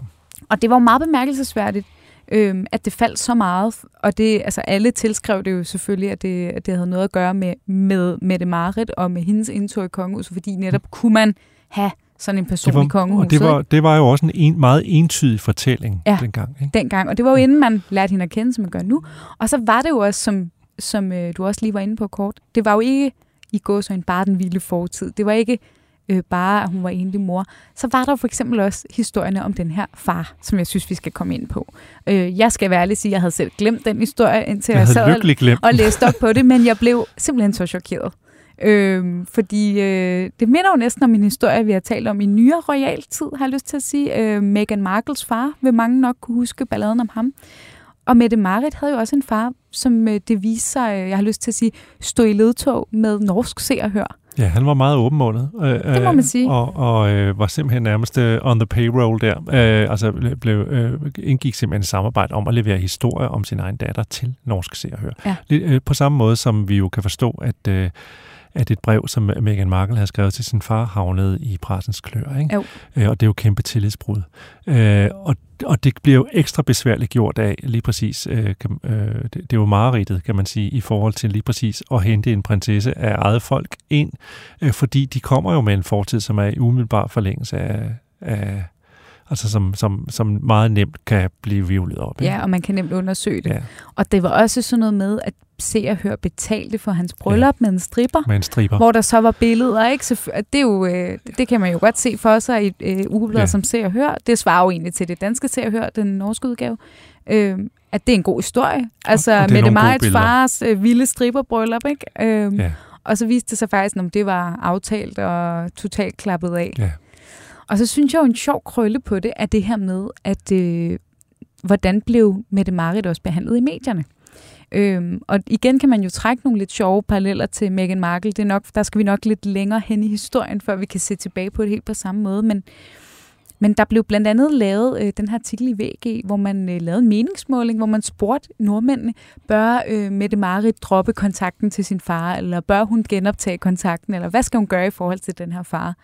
Og 0.49 0.61
det 0.61 0.69
var 0.69 0.79
meget 0.79 1.01
bemærkelsesværdigt, 1.01 1.87
øhm, 2.31 2.65
at 2.71 2.85
det 2.85 2.93
faldt 2.93 3.19
så 3.19 3.35
meget. 3.35 3.75
Og 4.03 4.17
det, 4.17 4.41
altså 4.45 4.61
alle 4.61 4.91
tilskrev 4.91 5.43
det 5.43 5.51
jo 5.51 5.63
selvfølgelig, 5.63 6.11
at 6.11 6.21
det, 6.21 6.47
at 6.47 6.65
det 6.65 6.73
havde 6.73 6.89
noget 6.89 7.03
at 7.03 7.11
gøre 7.11 7.33
med, 7.33 7.53
med 7.65 8.17
Mette 8.21 8.45
Marit 8.45 8.91
og 8.91 9.11
med 9.11 9.21
hendes 9.21 9.49
indtog 9.49 9.85
i 9.85 9.87
kongehuset, 9.87 10.33
fordi 10.33 10.55
netop 10.55 10.91
kunne 10.91 11.13
man 11.13 11.35
have 11.69 11.91
sådan 12.19 12.39
en 12.39 12.45
person 12.45 12.73
var, 12.73 12.83
i 12.83 12.87
kongehuset. 12.87 13.25
Og 13.25 13.31
det 13.31 13.39
var, 13.39 13.61
det 13.61 13.83
var 13.83 13.97
jo 13.97 14.07
også 14.07 14.25
en, 14.25 14.31
en 14.35 14.59
meget 14.59 14.83
entydig 14.85 15.39
fortælling 15.39 16.01
ja, 16.05 16.17
dengang. 16.21 16.55
Ikke? 16.61 16.71
dengang. 16.73 17.09
Og 17.09 17.17
det 17.17 17.25
var 17.25 17.31
jo 17.31 17.37
inden 17.37 17.59
man 17.59 17.83
lærte 17.89 18.11
hende 18.11 18.23
at 18.23 18.29
kende, 18.29 18.53
som 18.53 18.61
man 18.61 18.71
gør 18.71 18.81
nu. 18.81 19.03
Og 19.39 19.49
så 19.49 19.61
var 19.65 19.81
det 19.81 19.89
jo 19.89 19.97
også, 19.97 20.23
som, 20.23 20.51
som 20.79 21.11
øh, 21.11 21.33
du 21.37 21.45
også 21.45 21.59
lige 21.61 21.73
var 21.73 21.79
inde 21.79 21.95
på 21.95 22.07
kort, 22.07 22.39
det 22.55 22.65
var 22.65 22.73
jo 22.73 22.79
ikke 22.79 23.11
i 23.51 23.59
går 23.59 23.81
så 23.81 23.93
en 23.93 24.03
bare 24.03 24.25
den 24.25 24.39
vilde 24.39 24.59
fortid. 24.59 25.11
Det 25.11 25.25
var 25.25 25.31
ikke 25.31 25.59
øh, 26.09 26.23
bare, 26.29 26.63
at 26.63 26.69
hun 26.69 26.83
var 26.83 26.89
enlig 26.89 27.21
mor. 27.21 27.45
Så 27.75 27.87
var 27.91 28.05
der 28.05 28.15
for 28.15 28.27
eksempel 28.27 28.59
også 28.59 28.87
historierne 28.95 29.43
om 29.43 29.53
den 29.53 29.71
her 29.71 29.85
far, 29.93 30.33
som 30.41 30.57
jeg 30.57 30.67
synes, 30.67 30.89
vi 30.89 30.95
skal 30.95 31.11
komme 31.11 31.35
ind 31.35 31.47
på. 31.47 31.73
Øh, 32.07 32.39
jeg 32.39 32.51
skal 32.51 32.69
være 32.69 32.81
ærlig 32.81 32.97
sige, 32.97 33.09
at 33.09 33.13
jeg 33.13 33.21
havde 33.21 33.31
selv 33.31 33.51
glemt 33.57 33.85
den 33.85 33.99
historie, 33.99 34.45
indtil 34.45 34.73
jeg, 34.73 34.79
jeg 34.79 34.87
sad 34.87 35.03
og, 35.03 35.09
og 35.63 35.73
læste 35.73 36.03
op 36.03 36.13
på 36.19 36.33
det, 36.33 36.45
men 36.45 36.65
jeg 36.65 36.77
blev 36.77 37.05
simpelthen 37.17 37.53
så 37.53 37.65
chokeret. 37.65 38.13
Øh, 38.61 39.25
fordi 39.33 39.79
øh, 39.81 40.29
det 40.39 40.49
minder 40.49 40.69
jo 40.73 40.77
næsten 40.77 41.03
om 41.03 41.15
en 41.15 41.23
historie, 41.23 41.65
vi 41.65 41.71
har 41.71 41.79
talt 41.79 42.07
om 42.07 42.21
i 42.21 42.25
nyere 42.25 42.61
royal 42.69 43.03
tid, 43.09 43.25
har 43.37 43.45
jeg 43.45 43.53
lyst 43.53 43.65
til 43.65 43.77
at 43.77 43.83
sige. 43.83 44.19
Øh, 44.19 44.43
Meghan 44.43 44.81
Markles 44.81 45.25
far 45.25 45.53
vil 45.61 45.73
mange 45.73 46.01
nok 46.01 46.15
kunne 46.21 46.35
huske 46.35 46.65
balladen 46.65 46.99
om 46.99 47.09
ham. 47.13 47.33
Og 48.05 48.17
Mette 48.17 48.37
Marit 48.37 48.73
havde 48.73 48.93
jo 48.93 48.99
også 48.99 49.15
en 49.15 49.23
far, 49.23 49.53
som 49.71 50.07
øh, 50.07 50.19
det 50.27 50.43
viste 50.43 50.69
sig, 50.69 51.01
øh, 51.01 51.09
jeg 51.09 51.17
har 51.17 51.23
lyst 51.23 51.41
til 51.41 51.51
at 51.51 51.55
sige, 51.55 51.71
stod 51.99 52.27
i 52.27 52.33
ledtog 52.33 52.87
med 52.91 53.19
norsk 53.19 53.59
se 53.59 53.79
og 53.81 53.91
hør. 53.91 54.17
Ja, 54.37 54.47
han 54.47 54.65
var 54.65 54.73
meget 54.73 54.97
åbenmålet. 54.97 55.49
Øh, 55.61 55.93
det 55.93 56.03
må 56.03 56.11
man 56.11 56.23
sige. 56.23 56.49
Og, 56.49 56.75
og 56.75 57.09
øh, 57.09 57.39
var 57.39 57.47
simpelthen 57.47 57.83
nærmest 57.83 58.17
øh, 58.17 58.39
on 58.41 58.59
the 58.59 58.67
payroll 58.67 59.21
der. 59.21 59.37
Øh, 59.37 59.91
altså 59.91 60.35
blev, 60.41 60.59
øh, 60.59 61.01
indgik 61.19 61.55
simpelthen 61.55 61.83
samarbejde 61.83 62.33
om 62.33 62.47
at 62.47 62.53
levere 62.53 62.77
historier 62.77 63.27
om 63.27 63.43
sin 63.43 63.59
egen 63.59 63.75
datter 63.75 64.03
til 64.03 64.35
norsk 64.45 64.75
se 64.75 64.89
og 64.93 64.99
hør. 64.99 65.11
Ja. 65.25 65.35
Lidt, 65.47 65.63
øh, 65.63 65.81
på 65.85 65.93
samme 65.93 66.17
måde 66.17 66.35
som 66.35 66.69
vi 66.69 66.77
jo 66.77 66.89
kan 66.89 67.03
forstå, 67.03 67.31
at... 67.41 67.67
Øh, 67.67 67.89
at 68.55 68.71
et 68.71 68.79
brev, 68.79 69.07
som 69.07 69.31
Meghan 69.41 69.69
Markle 69.69 69.95
havde 69.95 70.07
skrevet 70.07 70.33
til 70.33 70.45
sin 70.45 70.61
far, 70.61 70.85
havnede 70.85 71.37
i 71.41 71.57
pressens 71.61 72.01
klør. 72.01 72.37
Ikke? 72.39 72.55
Jo. 72.55 72.63
Øh, 72.95 73.09
og 73.09 73.19
det 73.19 73.25
er 73.25 73.27
jo 73.27 73.33
kæmpe 73.33 73.61
tillidsbrud. 73.61 74.21
Øh, 74.67 75.09
og, 75.13 75.35
og 75.65 75.83
det 75.83 75.93
bliver 76.03 76.15
jo 76.15 76.27
ekstra 76.31 76.61
besværligt 76.61 77.11
gjort 77.11 77.39
af 77.39 77.55
lige 77.63 77.81
præcis, 77.81 78.27
øh, 78.27 78.55
kan, 78.59 78.79
øh, 78.83 79.23
det, 79.23 79.33
det 79.33 79.53
er 79.53 79.57
jo 79.57 79.65
mareridtet, 79.65 80.23
kan 80.23 80.35
man 80.35 80.45
sige, 80.45 80.69
i 80.69 80.81
forhold 80.81 81.13
til 81.13 81.29
lige 81.29 81.43
præcis 81.43 81.83
at 81.91 82.03
hente 82.03 82.33
en 82.33 82.43
prinsesse 82.43 82.97
af 82.97 83.15
eget 83.17 83.41
folk 83.41 83.75
ind, 83.89 84.11
øh, 84.61 84.73
fordi 84.73 85.05
de 85.05 85.19
kommer 85.19 85.53
jo 85.53 85.61
med 85.61 85.73
en 85.73 85.83
fortid, 85.83 86.19
som 86.19 86.37
er 86.37 86.45
i 86.45 86.59
umiddelbar 86.59 87.07
forlængelse 87.07 87.57
af, 87.57 87.89
af 88.21 88.63
altså 89.31 89.51
som, 89.51 89.73
som, 89.73 90.05
som 90.09 90.39
meget 90.43 90.71
nemt 90.71 91.05
kan 91.05 91.29
blive 91.41 91.67
vivlet 91.67 91.97
op. 91.97 92.21
Ikke? 92.21 92.33
Ja, 92.33 92.41
og 92.41 92.49
man 92.49 92.61
kan 92.61 92.75
nemt 92.75 92.91
undersøge 92.91 93.41
det. 93.41 93.49
Ja. 93.49 93.61
Og 93.95 94.11
det 94.11 94.23
var 94.23 94.29
også 94.29 94.61
sådan 94.61 94.79
noget 94.79 94.93
med, 94.93 95.19
at 95.23 95.33
se 95.59 95.87
og 95.89 95.95
høre 95.95 96.17
betalte 96.17 96.77
for 96.77 96.91
hans 96.91 97.13
bryllup 97.13 97.55
ja. 97.61 97.63
med 97.65 97.69
en 97.69 97.79
stripper. 97.79 98.19
Med 98.27 98.35
en 98.35 98.43
stripper. 98.43 98.77
Hvor 98.77 98.91
der 98.91 99.01
så 99.01 99.21
var 99.21 99.31
billeder, 99.31 99.87
ikke? 99.87 100.05
Så 100.05 100.31
det, 100.53 100.57
er 100.57 100.61
jo, 100.61 100.85
øh, 100.85 101.17
det 101.37 101.47
kan 101.47 101.61
man 101.61 101.71
jo 101.71 101.77
godt 101.81 101.99
se 101.99 102.17
for 102.17 102.39
sig 102.39 102.65
i 102.65 102.73
øh, 102.79 103.05
ugebladet 103.09 103.41
ja. 103.41 103.45
som 103.45 103.63
Se 103.63 103.85
og 103.85 103.91
Hør. 103.91 104.17
Det 104.27 104.39
svarer 104.39 104.63
jo 104.63 104.71
egentlig 104.71 104.93
til 104.93 105.07
det 105.07 105.21
danske 105.21 105.47
Se 105.47 105.65
og 105.65 105.71
Hør, 105.71 105.89
den 105.89 106.07
norske 106.07 106.47
udgave. 106.47 106.77
Øh, 107.27 107.59
at 107.91 108.07
det 108.07 108.13
er 108.13 108.17
en 108.17 108.23
god 108.23 108.41
historie. 108.41 108.89
Altså 109.05 109.47
Mette 109.49 109.71
Marits 109.71 110.11
fars 110.11 110.61
øh, 110.61 110.83
vilde 110.83 111.05
stripperbryllup, 111.05 111.85
ikke? 111.89 112.05
Øh, 112.21 112.59
ja. 112.59 112.71
Og 113.03 113.17
så 113.17 113.25
viste 113.25 113.49
det 113.49 113.57
sig 113.57 113.69
faktisk, 113.69 113.95
at 113.95 114.13
det 114.13 114.25
var 114.25 114.59
aftalt 114.61 115.19
og 115.19 115.75
totalt 115.75 116.17
klappet 116.17 116.55
af. 116.55 116.73
Ja. 116.77 116.91
Og 117.71 117.77
så 117.77 117.85
synes 117.85 118.13
jeg 118.13 118.19
jo 118.19 118.25
en 118.25 118.35
sjov 118.35 118.61
krølle 118.65 118.99
på 118.99 119.19
det, 119.19 119.33
er 119.35 119.45
det 119.45 119.63
her 119.63 119.77
med, 119.77 120.07
at 120.23 120.51
øh, 120.51 120.99
hvordan 121.63 122.01
blev 122.01 122.43
Mette 122.49 122.71
Marit 122.71 123.05
også 123.05 123.21
behandlet 123.21 123.57
i 123.57 123.59
medierne. 123.59 124.03
Øhm, 124.71 125.21
og 125.27 125.39
igen 125.47 125.79
kan 125.79 125.89
man 125.89 126.03
jo 126.03 126.09
trække 126.09 126.43
nogle 126.43 126.59
lidt 126.59 126.71
sjove 126.71 127.03
paralleller 127.03 127.45
til 127.45 127.71
Meghan 127.71 127.99
Markle. 127.99 128.31
Det 128.31 128.39
er 128.39 128.47
nok, 128.47 128.65
der 128.75 128.83
skal 128.83 128.99
vi 128.99 129.03
nok 129.03 129.25
lidt 129.25 129.45
længere 129.45 129.81
hen 129.85 130.03
i 130.03 130.07
historien, 130.07 130.61
før 130.61 130.75
vi 130.75 130.85
kan 130.85 130.99
se 130.99 131.15
tilbage 131.15 131.51
på 131.51 131.61
det 131.61 131.69
helt 131.69 131.85
på 131.85 131.93
samme 131.93 132.21
måde. 132.21 132.43
Men, 132.43 132.63
men 133.59 133.73
der 133.73 133.85
blev 133.85 134.03
blandt 134.03 134.27
andet 134.27 134.53
lavet 134.53 135.01
øh, 135.01 135.13
den 135.17 135.27
her 135.27 135.35
artikel 135.35 135.67
i 135.67 135.83
VG, 135.83 136.25
hvor 136.25 136.37
man 136.37 136.69
øh, 136.69 136.81
lavede 136.81 137.01
en 137.01 137.09
meningsmåling, 137.09 137.79
hvor 137.79 137.85
man 137.85 138.01
spurgte 138.01 138.49
nordmændene, 138.59 139.13
bør 139.47 139.81
øh, 139.87 140.11
Mette 140.11 140.37
Marit 140.37 140.83
droppe 140.83 141.13
kontakten 141.13 141.69
til 141.69 141.85
sin 141.85 141.99
far, 141.99 142.35
eller 142.35 142.59
bør 142.59 142.83
hun 142.83 143.05
genoptage 143.09 143.57
kontakten, 143.57 144.13
eller 144.13 144.29
hvad 144.29 144.43
skal 144.43 144.57
hun 144.57 144.67
gøre 144.67 144.87
i 144.87 144.91
forhold 144.91 145.19
til 145.19 145.37
den 145.37 145.51
her 145.51 145.63
far? 145.63 145.95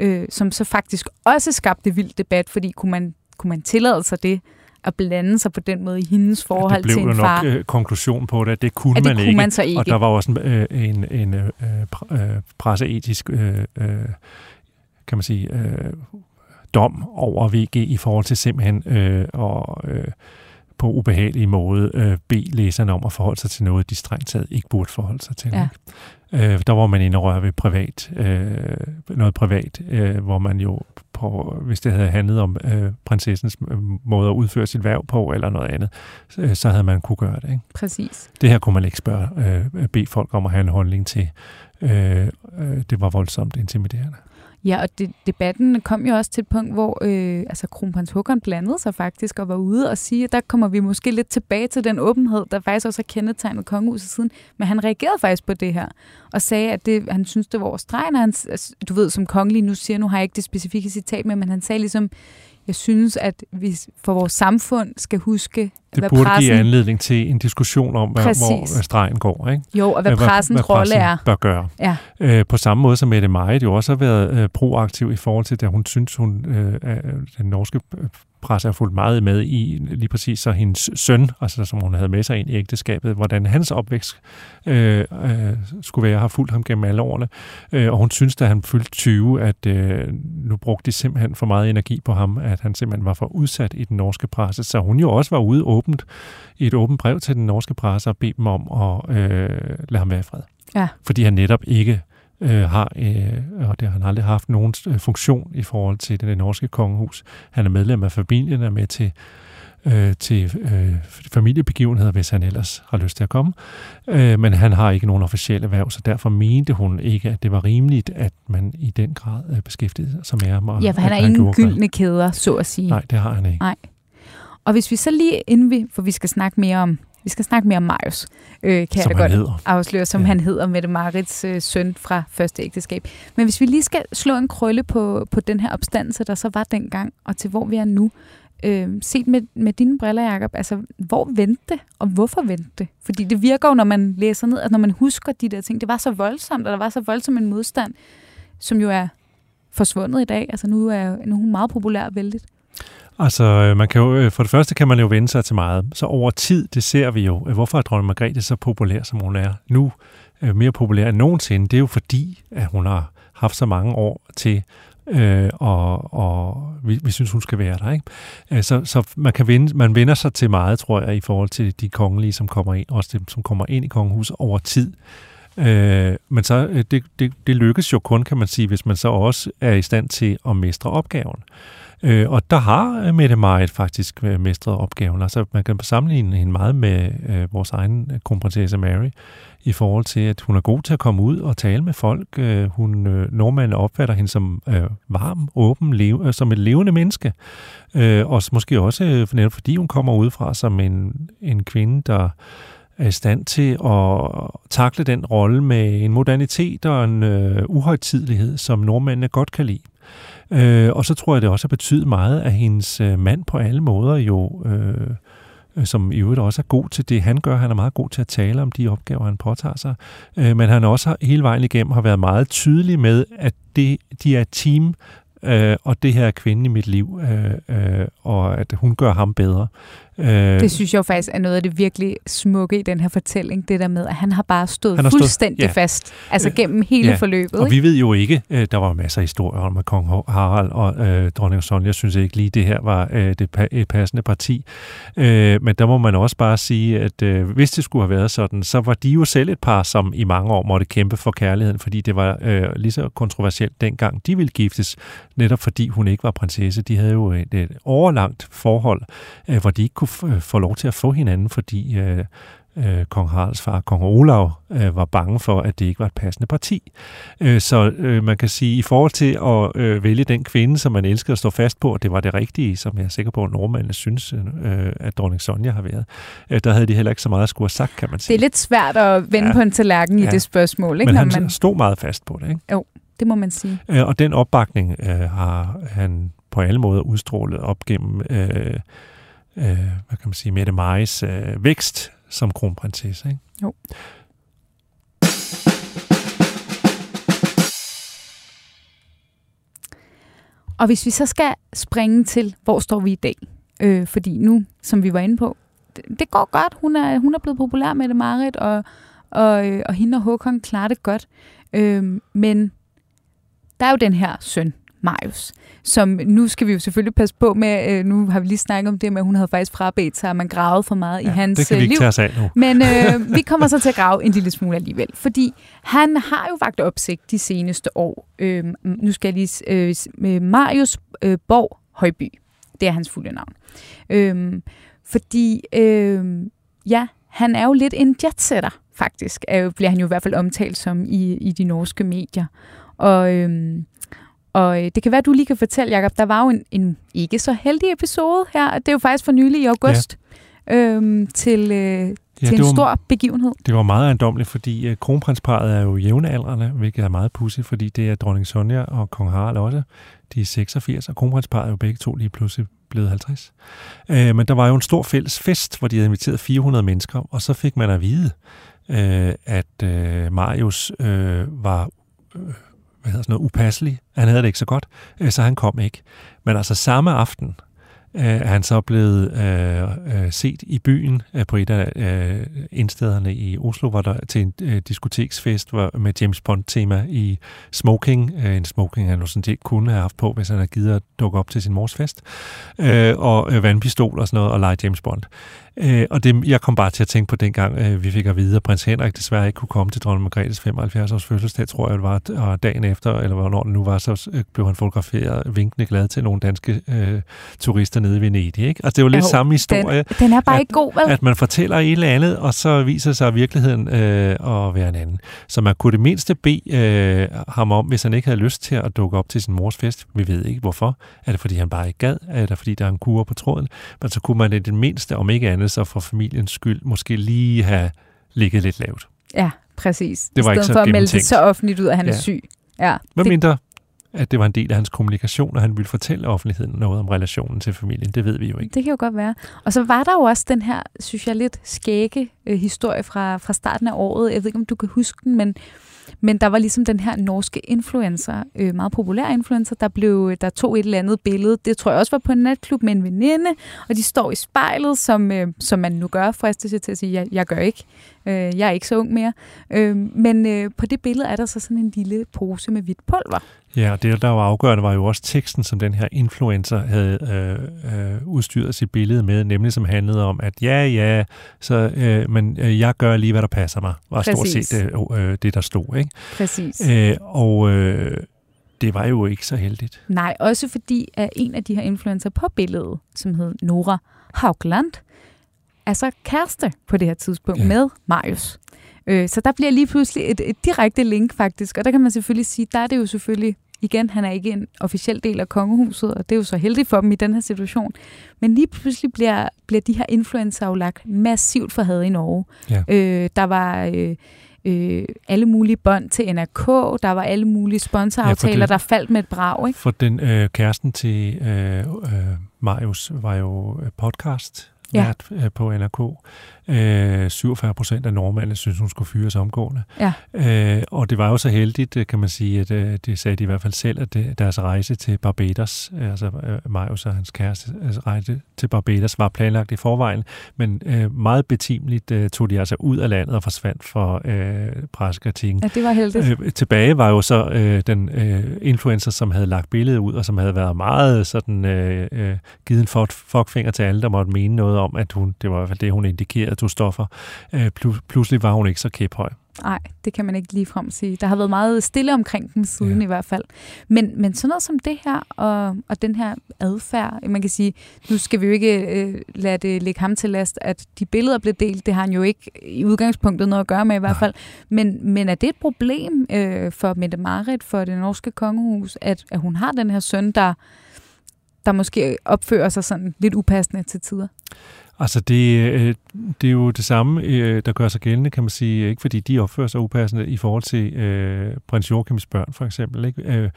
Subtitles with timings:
[0.00, 4.22] Øh, som så faktisk også skabte vild debat, fordi kunne man, kunne man tillade sig
[4.22, 4.40] det?
[4.84, 7.34] at blande sig på den måde i hendes forhold til en far.
[7.34, 9.36] Det blev nok øh, konklusion på det, at det kunne, at det man, kunne ikke.
[9.36, 9.78] man så ikke.
[9.78, 11.50] Og der var også en, øh, en, en øh,
[12.10, 12.18] øh,
[12.58, 13.86] presseetisk øh, øh,
[15.06, 15.92] kan man sige, øh,
[16.74, 20.04] dom over VG i forhold til simpelthen øh, og, øh,
[20.82, 24.46] på ubehagelig måde øh, bede læserne om at forholde sig til noget, de strengt taget
[24.50, 25.50] ikke burde forholde sig til.
[25.52, 25.68] Ja.
[26.32, 28.76] Øh, der var man inde og røre ved privat, øh,
[29.08, 30.80] noget privat, øh, hvor man jo,
[31.12, 33.56] på, hvis det havde handlet om øh, prinsessens
[34.04, 35.88] måde at udføre sit værv på, eller noget andet,
[36.28, 37.50] så, så havde man kunne gøre det.
[37.50, 37.60] Ikke?
[37.74, 38.30] Præcis.
[38.40, 41.30] Det her kunne man ikke spørge, øh, bede folk om at have en holdning til.
[41.80, 44.16] Øh, øh, det var voldsomt intimiderende.
[44.64, 48.40] Ja, og det, debatten kom jo også til et punkt, hvor øh, altså kronprins Håkon
[48.40, 51.68] blandede sig faktisk og var ude og sige, at der kommer vi måske lidt tilbage
[51.68, 54.30] til den åbenhed, der faktisk også har kendetegnet kongehuset siden.
[54.56, 55.88] Men han reagerede faktisk på det her
[56.32, 57.96] og sagde, at det, han synes, det var over.
[58.16, 61.26] Han, altså, du ved, som kongelig nu siger, nu har jeg ikke det specifikke citat
[61.26, 62.10] med, men han sagde ligesom,
[62.66, 66.50] jeg synes, at vi for vores samfund skal huske, det hvad burde pressen...
[66.50, 69.48] give anledning til en diskussion om, hvad, hvor stregen går.
[69.48, 69.64] Ikke?
[69.74, 71.16] Jo, og hvad, hvad pressens hvad rolle er.
[71.24, 71.68] bør gøre.
[71.80, 71.96] Ja.
[72.20, 75.44] Øh, på samme måde som Mette Marit jo også har været øh, proaktiv i forhold
[75.44, 76.80] til, da hun synes, hun øh,
[77.38, 77.80] den norske
[78.42, 82.08] presse har fulgt meget med i lige præcis så hendes søn, altså som hun havde
[82.08, 84.20] med sig ind i ægteskabet, hvordan hans opvækst
[84.66, 85.52] øh, øh,
[85.82, 87.28] skulle være, har fulgt ham gennem alle årene.
[87.72, 90.08] Øh, og hun synes, da han fyldte 20, at øh,
[90.44, 93.74] nu brugte de simpelthen for meget energi på ham, at han simpelthen var for udsat
[93.76, 94.64] i den norske presse.
[94.64, 96.04] Så hun jo også var ude åbent
[96.58, 99.48] i et åbent brev til den norske presse og bede dem om at øh,
[99.88, 100.40] lade ham være i fred.
[100.74, 100.88] Ja.
[101.06, 102.02] Fordi han netop ikke
[102.42, 106.20] øh, har, øh, og det har han aldrig haft nogen øh, funktion i forhold til
[106.20, 107.24] det, det norske kongehus.
[107.50, 109.12] Han er medlem af familien, er med til,
[109.84, 110.94] øh, til øh,
[111.32, 113.52] familiebegivenheder, hvis han ellers har lyst til at komme.
[114.08, 117.52] Øh, men han har ikke nogen officielle erhverv, så derfor mente hun ikke, at det
[117.52, 120.68] var rimeligt, at man i den grad øh, beskæftigede sig med ham.
[120.68, 122.88] Og, ja, for han har ingen gyldne kæder, så at sige.
[122.88, 123.58] Nej, det har han ikke.
[123.58, 123.76] Nej.
[124.64, 127.44] Og hvis vi så lige inden vi, for vi skal snakke mere om vi skal
[127.44, 128.26] snakke mere om Marius,
[128.62, 129.62] øh, kan som jeg da godt hedder.
[129.66, 130.26] afsløre, som ja.
[130.26, 133.08] han hedder, Mette Marits øh, søn fra første ægteskab.
[133.36, 136.50] Men hvis vi lige skal slå en krølle på, på den her opstandelse, der så
[136.54, 138.10] var dengang, og til hvor vi er nu,
[138.64, 142.88] øh, set med, med dine briller, Jacob, altså, hvor vendte det, og hvorfor vendte det?
[143.02, 145.80] Fordi det virker jo, når man læser ned, at når man husker de der ting,
[145.80, 147.94] det var så voldsomt, og der var så voldsom en modstand,
[148.58, 149.08] som jo er
[149.70, 150.46] forsvundet i dag.
[150.48, 152.44] Altså nu er, nu er hun meget populær og vældigt.
[153.18, 155.54] Altså, øh, man kan jo, øh, for det første kan man jo vende sig til
[155.54, 155.84] meget.
[155.94, 157.46] Så over tid, det ser vi jo.
[157.48, 159.92] Øh, hvorfor er dronning Margrethe så populær, som hun er nu?
[160.54, 161.68] Mere populær end nogensinde.
[161.68, 164.62] Det er jo fordi, at hun har haft så mange år til
[165.06, 167.90] øh, og, og vi, vi synes, hun skal være der.
[167.90, 168.62] Ikke?
[168.62, 171.80] Så, så man, kan vende, man vender sig til meget, tror jeg, i forhold til
[171.80, 174.92] de kongelige, som kommer ind, også dem, som kommer ind i kongehuset over tid.
[175.56, 179.08] Øh, men så det, det, det lykkes jo kun, kan man sige, hvis man så
[179.08, 181.42] også er i stand til at mestre opgaven.
[181.42, 185.22] Øh, Øh, og der har Mette Marit faktisk øh, mestret opgaven.
[185.22, 189.10] Altså man kan sammenligne hende meget med øh, vores egen øh, kronprinsesse Mary
[189.64, 192.38] i forhold til, at hun er god til at komme ud og tale med folk.
[192.38, 196.92] Øh, hun øh, nordmanden opfatter hende som øh, varm, åben, leve, øh, som et levende
[196.92, 197.32] menneske.
[197.94, 202.28] Øh, og måske også øh, netop fordi hun kommer udefra som en, en kvinde, der
[202.98, 204.30] er i stand til at
[204.70, 209.91] takle den rolle med en modernitet og en øh, uhøjtidlighed, som nordmændene godt kan lide.
[210.52, 213.58] Øh, og så tror jeg, det også har betydet meget, at hendes øh, mand på
[213.58, 215.10] alle måder jo, øh,
[215.76, 217.56] øh, som i øvrigt også er god til det, han gør.
[217.56, 219.94] Han er meget god til at tale om de opgaver, han påtager sig.
[220.36, 224.00] Øh, men han også har, hele vejen igennem har været meget tydelig med, at det,
[224.22, 224.94] de er et team,
[225.42, 227.54] øh, og det her er kvinden i mit liv, øh,
[228.00, 229.66] øh, og at hun gør ham bedre.
[230.18, 233.08] Øh, det synes jeg jo faktisk er noget af det virkelig smukke i den her
[233.08, 235.82] fortælling, det der med, at han har bare stået har fuldstændig stået, ja.
[235.82, 237.14] fast, altså gennem hele ja.
[237.14, 237.60] forløbet.
[237.60, 237.82] Og ikke?
[237.82, 241.06] vi ved jo ikke, øh, der var masser af historier om, at kong Harald og
[241.06, 244.64] øh, dronning Sonja synes ikke lige, det her var øh, det pa- et passende parti.
[245.16, 248.30] Øh, men der må man også bare sige, at øh, hvis det skulle have været
[248.30, 251.30] sådan, så var de jo selv et par, som i mange år måtte kæmpe for
[251.30, 254.96] kærligheden, fordi det var øh, lige så kontroversielt dengang, de ville giftes,
[255.36, 256.82] netop fordi hun ikke var prinsesse.
[256.82, 259.02] De havde jo et, et overlangt forhold,
[259.48, 262.24] øh, hvor de ikke kunne få lov til at få hinanden, fordi øh,
[262.76, 266.14] øh, kong Haralds far, kong Olav, øh, var bange for, at det ikke var et
[266.14, 266.92] passende parti.
[267.40, 270.92] Øh, så øh, man kan sige, i forhold til at øh, vælge den kvinde, som
[270.92, 273.30] man elsker at stå fast på, at det var det rigtige, som jeg er sikker
[273.30, 276.04] på, at nordmændene synes, øh, at dronning Sonja har været,
[276.50, 278.34] øh, der havde de heller ikke så meget at skulle have sagt, kan man sige.
[278.34, 279.54] Det er lidt svært at vende ja.
[279.54, 280.28] på en tallerken ja.
[280.28, 281.00] i det spørgsmål.
[281.00, 281.12] Ikke?
[281.12, 281.50] Men han man...
[281.50, 282.48] stod meget fast på det.
[282.48, 282.60] Ikke?
[282.72, 282.84] Jo,
[283.20, 283.78] det må man sige.
[283.88, 288.74] Øh, og den opbakning øh, har han på alle måder udstrålet op gennem øh,
[289.56, 289.64] øh,
[290.08, 293.28] hvad kan man sige, Mette Maris øh, vækst som kronprinsesse.
[293.28, 293.40] Ikke?
[293.62, 293.74] Jo.
[300.78, 303.34] Og hvis vi så skal springe til, hvor står vi i dag?
[303.82, 305.56] Øh, fordi nu, som vi var inde på,
[305.96, 306.74] det, det går godt.
[306.80, 308.84] Hun er, hun er blevet populær med det, Marit, og,
[309.30, 311.28] og, øh, og hende og Håkon klarer det godt.
[311.72, 312.72] Øh, men
[313.80, 317.54] der er jo den her søn, Marius, som nu skal vi jo selvfølgelig passe på
[317.54, 320.16] med, øh, nu har vi lige snakket om det med, at hun havde faktisk frabedt
[320.16, 321.98] sig, at man gravede for meget ja, i hans det kan vi ikke liv.
[321.98, 322.50] tage os af nu.
[322.54, 326.46] Men øh, vi kommer så til at grave en lille smule alligevel, fordi han har
[326.50, 328.28] jo vagt opsigt de seneste år.
[328.38, 329.70] Øh, nu skal jeg lige...
[330.18, 332.28] Øh, Marius øh, Borg Højby,
[332.80, 333.52] det er hans fulde navn.
[334.10, 334.60] Øh,
[335.04, 336.24] fordi, øh,
[336.86, 339.44] ja, han er jo lidt en jetsetter, faktisk.
[339.48, 342.46] Er jo, bliver han jo i hvert fald omtalt som i, i de norske medier.
[342.96, 343.86] Og, øhm,
[344.52, 346.96] og øh, det kan være, du lige kan fortælle, Jacob, der var jo en, en
[347.14, 348.78] ikke så heldig episode her.
[348.78, 350.18] Det er jo faktisk for nylig i august.
[350.66, 350.76] Ja.
[350.76, 353.52] Øhm, til, øh, Ja, til en var, stor begivenhed.
[353.66, 357.88] Det var meget ejendomligt, fordi uh, kronprinsparet er jo jævnealdrende, hvilket er meget pudsigt, fordi
[357.88, 359.82] det er dronning Sonja og kong Harald også.
[360.34, 363.52] De er 86, og kronprinsparet er jo begge to lige pludselig blevet 50.
[364.08, 366.82] Uh, øh, men der var jo en stor fælles fest, hvor de havde inviteret 400
[366.82, 368.30] mennesker, og så fik man at vide,
[368.88, 371.90] uh, at uh, Marius uh, var
[372.34, 372.42] uh,
[373.02, 373.98] hvad hedder sådan noget, upasselig.
[374.16, 374.86] Han havde det ikke så godt,
[375.20, 376.02] øh, så han kom ikke.
[376.44, 377.56] Men altså samme aften,
[378.14, 382.46] Øh, er han så blevet øh, øh, set i byen øh, på et af øh,
[382.72, 387.38] indstederne i Oslo, hvor der til en øh, diskoteksfest hvor, med James Bond-tema i
[387.72, 388.32] smoking.
[388.44, 390.96] Øh, en smoking, han jo sådan set kunne have haft på, hvis han havde givet
[390.96, 392.22] at dukke op til sin mors fest.
[392.78, 395.22] Øh, og øh, vandpistol og sådan noget, og lege James Bond.
[395.76, 398.36] Øh, og det, jeg kom bare til at tænke på dengang, øh, vi fik at
[398.36, 401.88] vide, at prins Henrik desværre ikke kunne komme til dronning Margrethes 75 års fødselsdag, tror
[401.88, 404.74] jeg det var, og dagen efter, eller hvornår det nu var, så øh, blev han
[404.74, 407.20] fotograferet vinkende glad til nogle danske øh,
[407.60, 408.58] turister nede i Venedig.
[408.58, 408.80] Ikke?
[408.84, 410.02] Altså det var lidt jo, samme historie.
[410.02, 411.12] Den, den er bare at, ikke god, vel?
[411.12, 414.94] At man fortæller et eller andet, og så viser sig virkeligheden øh, at være en
[414.94, 415.18] anden.
[415.48, 418.74] Så man kunne det mindste bede øh, ham om, hvis han ikke havde lyst til
[418.74, 420.06] at dukke op til sin mors fest.
[420.14, 420.98] Vi ved ikke hvorfor.
[421.26, 422.16] Er det fordi han bare ikke gad?
[422.28, 423.68] Er det fordi der er en kur på tråden?
[424.02, 427.16] Men så kunne man det, det mindste, om ikke andet, så for familiens skyld, måske
[427.16, 427.90] lige have
[428.34, 429.08] ligget lidt lavt.
[429.34, 430.30] Ja, præcis.
[430.36, 432.12] Det var I ikke så for at melde det så offentligt ud, at han ja.
[432.12, 432.48] er syg.
[432.78, 432.96] Ja.
[433.14, 433.30] Hvad det...
[433.30, 433.56] mindre
[434.14, 437.08] at det var en del af hans kommunikation, og han ville fortælle offentligheden noget om
[437.08, 438.10] relationen til familien.
[438.10, 438.74] Det ved vi jo ikke.
[438.74, 439.34] Det kan jo godt være.
[439.64, 443.36] Og så var der jo også den her, synes jeg, lidt skægge øh, historie fra,
[443.36, 444.32] fra starten af året.
[444.32, 445.54] Jeg ved ikke, om du kan huske den, men
[446.20, 450.50] men der var ligesom den her norske influencer, øh, meget populær influencer, der, blev, der
[450.50, 451.58] tog et eller andet billede.
[451.64, 453.50] Det tror jeg også var på en natklub med en veninde,
[453.88, 456.98] og de står i spejlet, som, øh, som man nu gør, fristes jeg til at
[456.98, 457.84] sige, jeg, jeg gør ikke.
[458.26, 459.32] Øh, jeg er ikke så ung mere.
[459.70, 463.06] Øh, men øh, på det billede er der så sådan en lille pose med hvidt
[463.06, 463.42] pulver.
[463.76, 467.18] Ja, og det, der var afgørende, var jo også teksten, som den her influencer havde
[467.84, 471.24] øh, øh, udstyret sit billede med, nemlig som handlede om, at ja, ja,
[471.60, 474.66] så, øh, men øh, jeg gør lige, hvad der passer mig, var Præcis.
[474.66, 475.96] stort set øh, øh, det, der stod.
[475.96, 476.10] Ikke?
[476.36, 476.88] Præcis.
[476.90, 478.16] Øh, og øh,
[478.80, 480.02] det var jo ikke så heldigt.
[480.08, 483.98] Nej, også fordi at en af de her influencer på billedet, som hed Nora
[484.34, 484.92] Haugland,
[485.86, 487.66] er så kæreste på det her tidspunkt ja.
[487.66, 488.58] med Marius.
[489.06, 492.10] Øh, så der bliver lige pludselig et, et direkte link faktisk, og der kan man
[492.10, 495.48] selvfølgelig sige, der er det jo selvfølgelig, igen, han er ikke en officiel del af
[495.48, 497.92] kongehuset, og det er jo så heldigt for dem i den her situation,
[498.40, 502.44] men lige pludselig bliver, bliver de her influencer jo lagt massivt for had i Norge.
[502.70, 502.82] Ja.
[502.88, 503.84] Øh, der var...
[503.84, 504.16] Øh,
[504.64, 506.66] øh, alle mulige bånd til NRK,
[507.02, 509.68] der var alle mulige sponsoraftaler, ja, det, der faldt med et brag.
[509.68, 509.78] Ikke?
[509.78, 511.86] For den øh, kæresten til øh, øh,
[512.60, 515.04] Marius var jo podcast ja.
[515.04, 516.00] vært øh, på NRK.
[516.68, 519.82] Øh, 47 procent af nordmændene synes, hun skulle fyres omgående.
[520.00, 520.12] Ja.
[520.34, 523.36] Øh, og det var jo så heldigt, øh, kan man sige, at øh, det sagde
[523.36, 527.06] de i hvert fald selv, at det, deres rejse til Barbados, øh, altså øh, Marius
[527.06, 530.24] og hans kæreste altså rejse til Barbados, var planlagt i forvejen,
[530.56, 534.68] men øh, meget betimeligt øh, tog de altså ud af landet og forsvandt for øh,
[534.92, 535.62] pressekritikken.
[535.62, 536.40] Ja, det var heldigt.
[536.40, 540.24] Øh, tilbage var jo så øh, den øh, influencer, som havde lagt billedet ud, og
[540.24, 544.56] som havde været meget sådan, øh, øh, givet en fuckfinger til alle, der måtte mene
[544.56, 547.06] noget om, at hun, det var i hvert fald det, hun indikerede, tog stoffer.
[547.52, 547.70] Øh,
[548.08, 549.28] pludselig var hun ikke så kæphøj.
[549.62, 551.16] Nej, det kan man ikke lige frem sige.
[551.16, 553.02] Der har været meget stille omkring den siden ja.
[553.02, 553.42] i hvert fald.
[553.88, 557.74] Men, men sådan noget som det her, og, og den her adfærd, man kan sige,
[558.10, 561.38] nu skal vi jo ikke øh, lade det lægge ham til last, at de billeder
[561.38, 564.16] blev delt, det har han jo ikke i udgangspunktet noget at gøre med i hvert
[564.16, 564.34] fald.
[564.68, 569.24] Men, men er det et problem øh, for Mette Marit, for det norske kongehus, at,
[569.30, 570.54] at hun har den her søn, der,
[571.66, 574.28] der måske opfører sig sådan lidt upassende til tider?
[575.02, 575.94] Altså, det, øh,
[576.40, 579.20] det er jo det samme, øh, der gør sig gældende, kan man sige, ikke fordi
[579.20, 583.04] de opfører sig upassende i forhold til øh, prins Joachims børn, for eksempel.
[583.04, 583.22] Ikke?
[583.22, 583.50] Øh,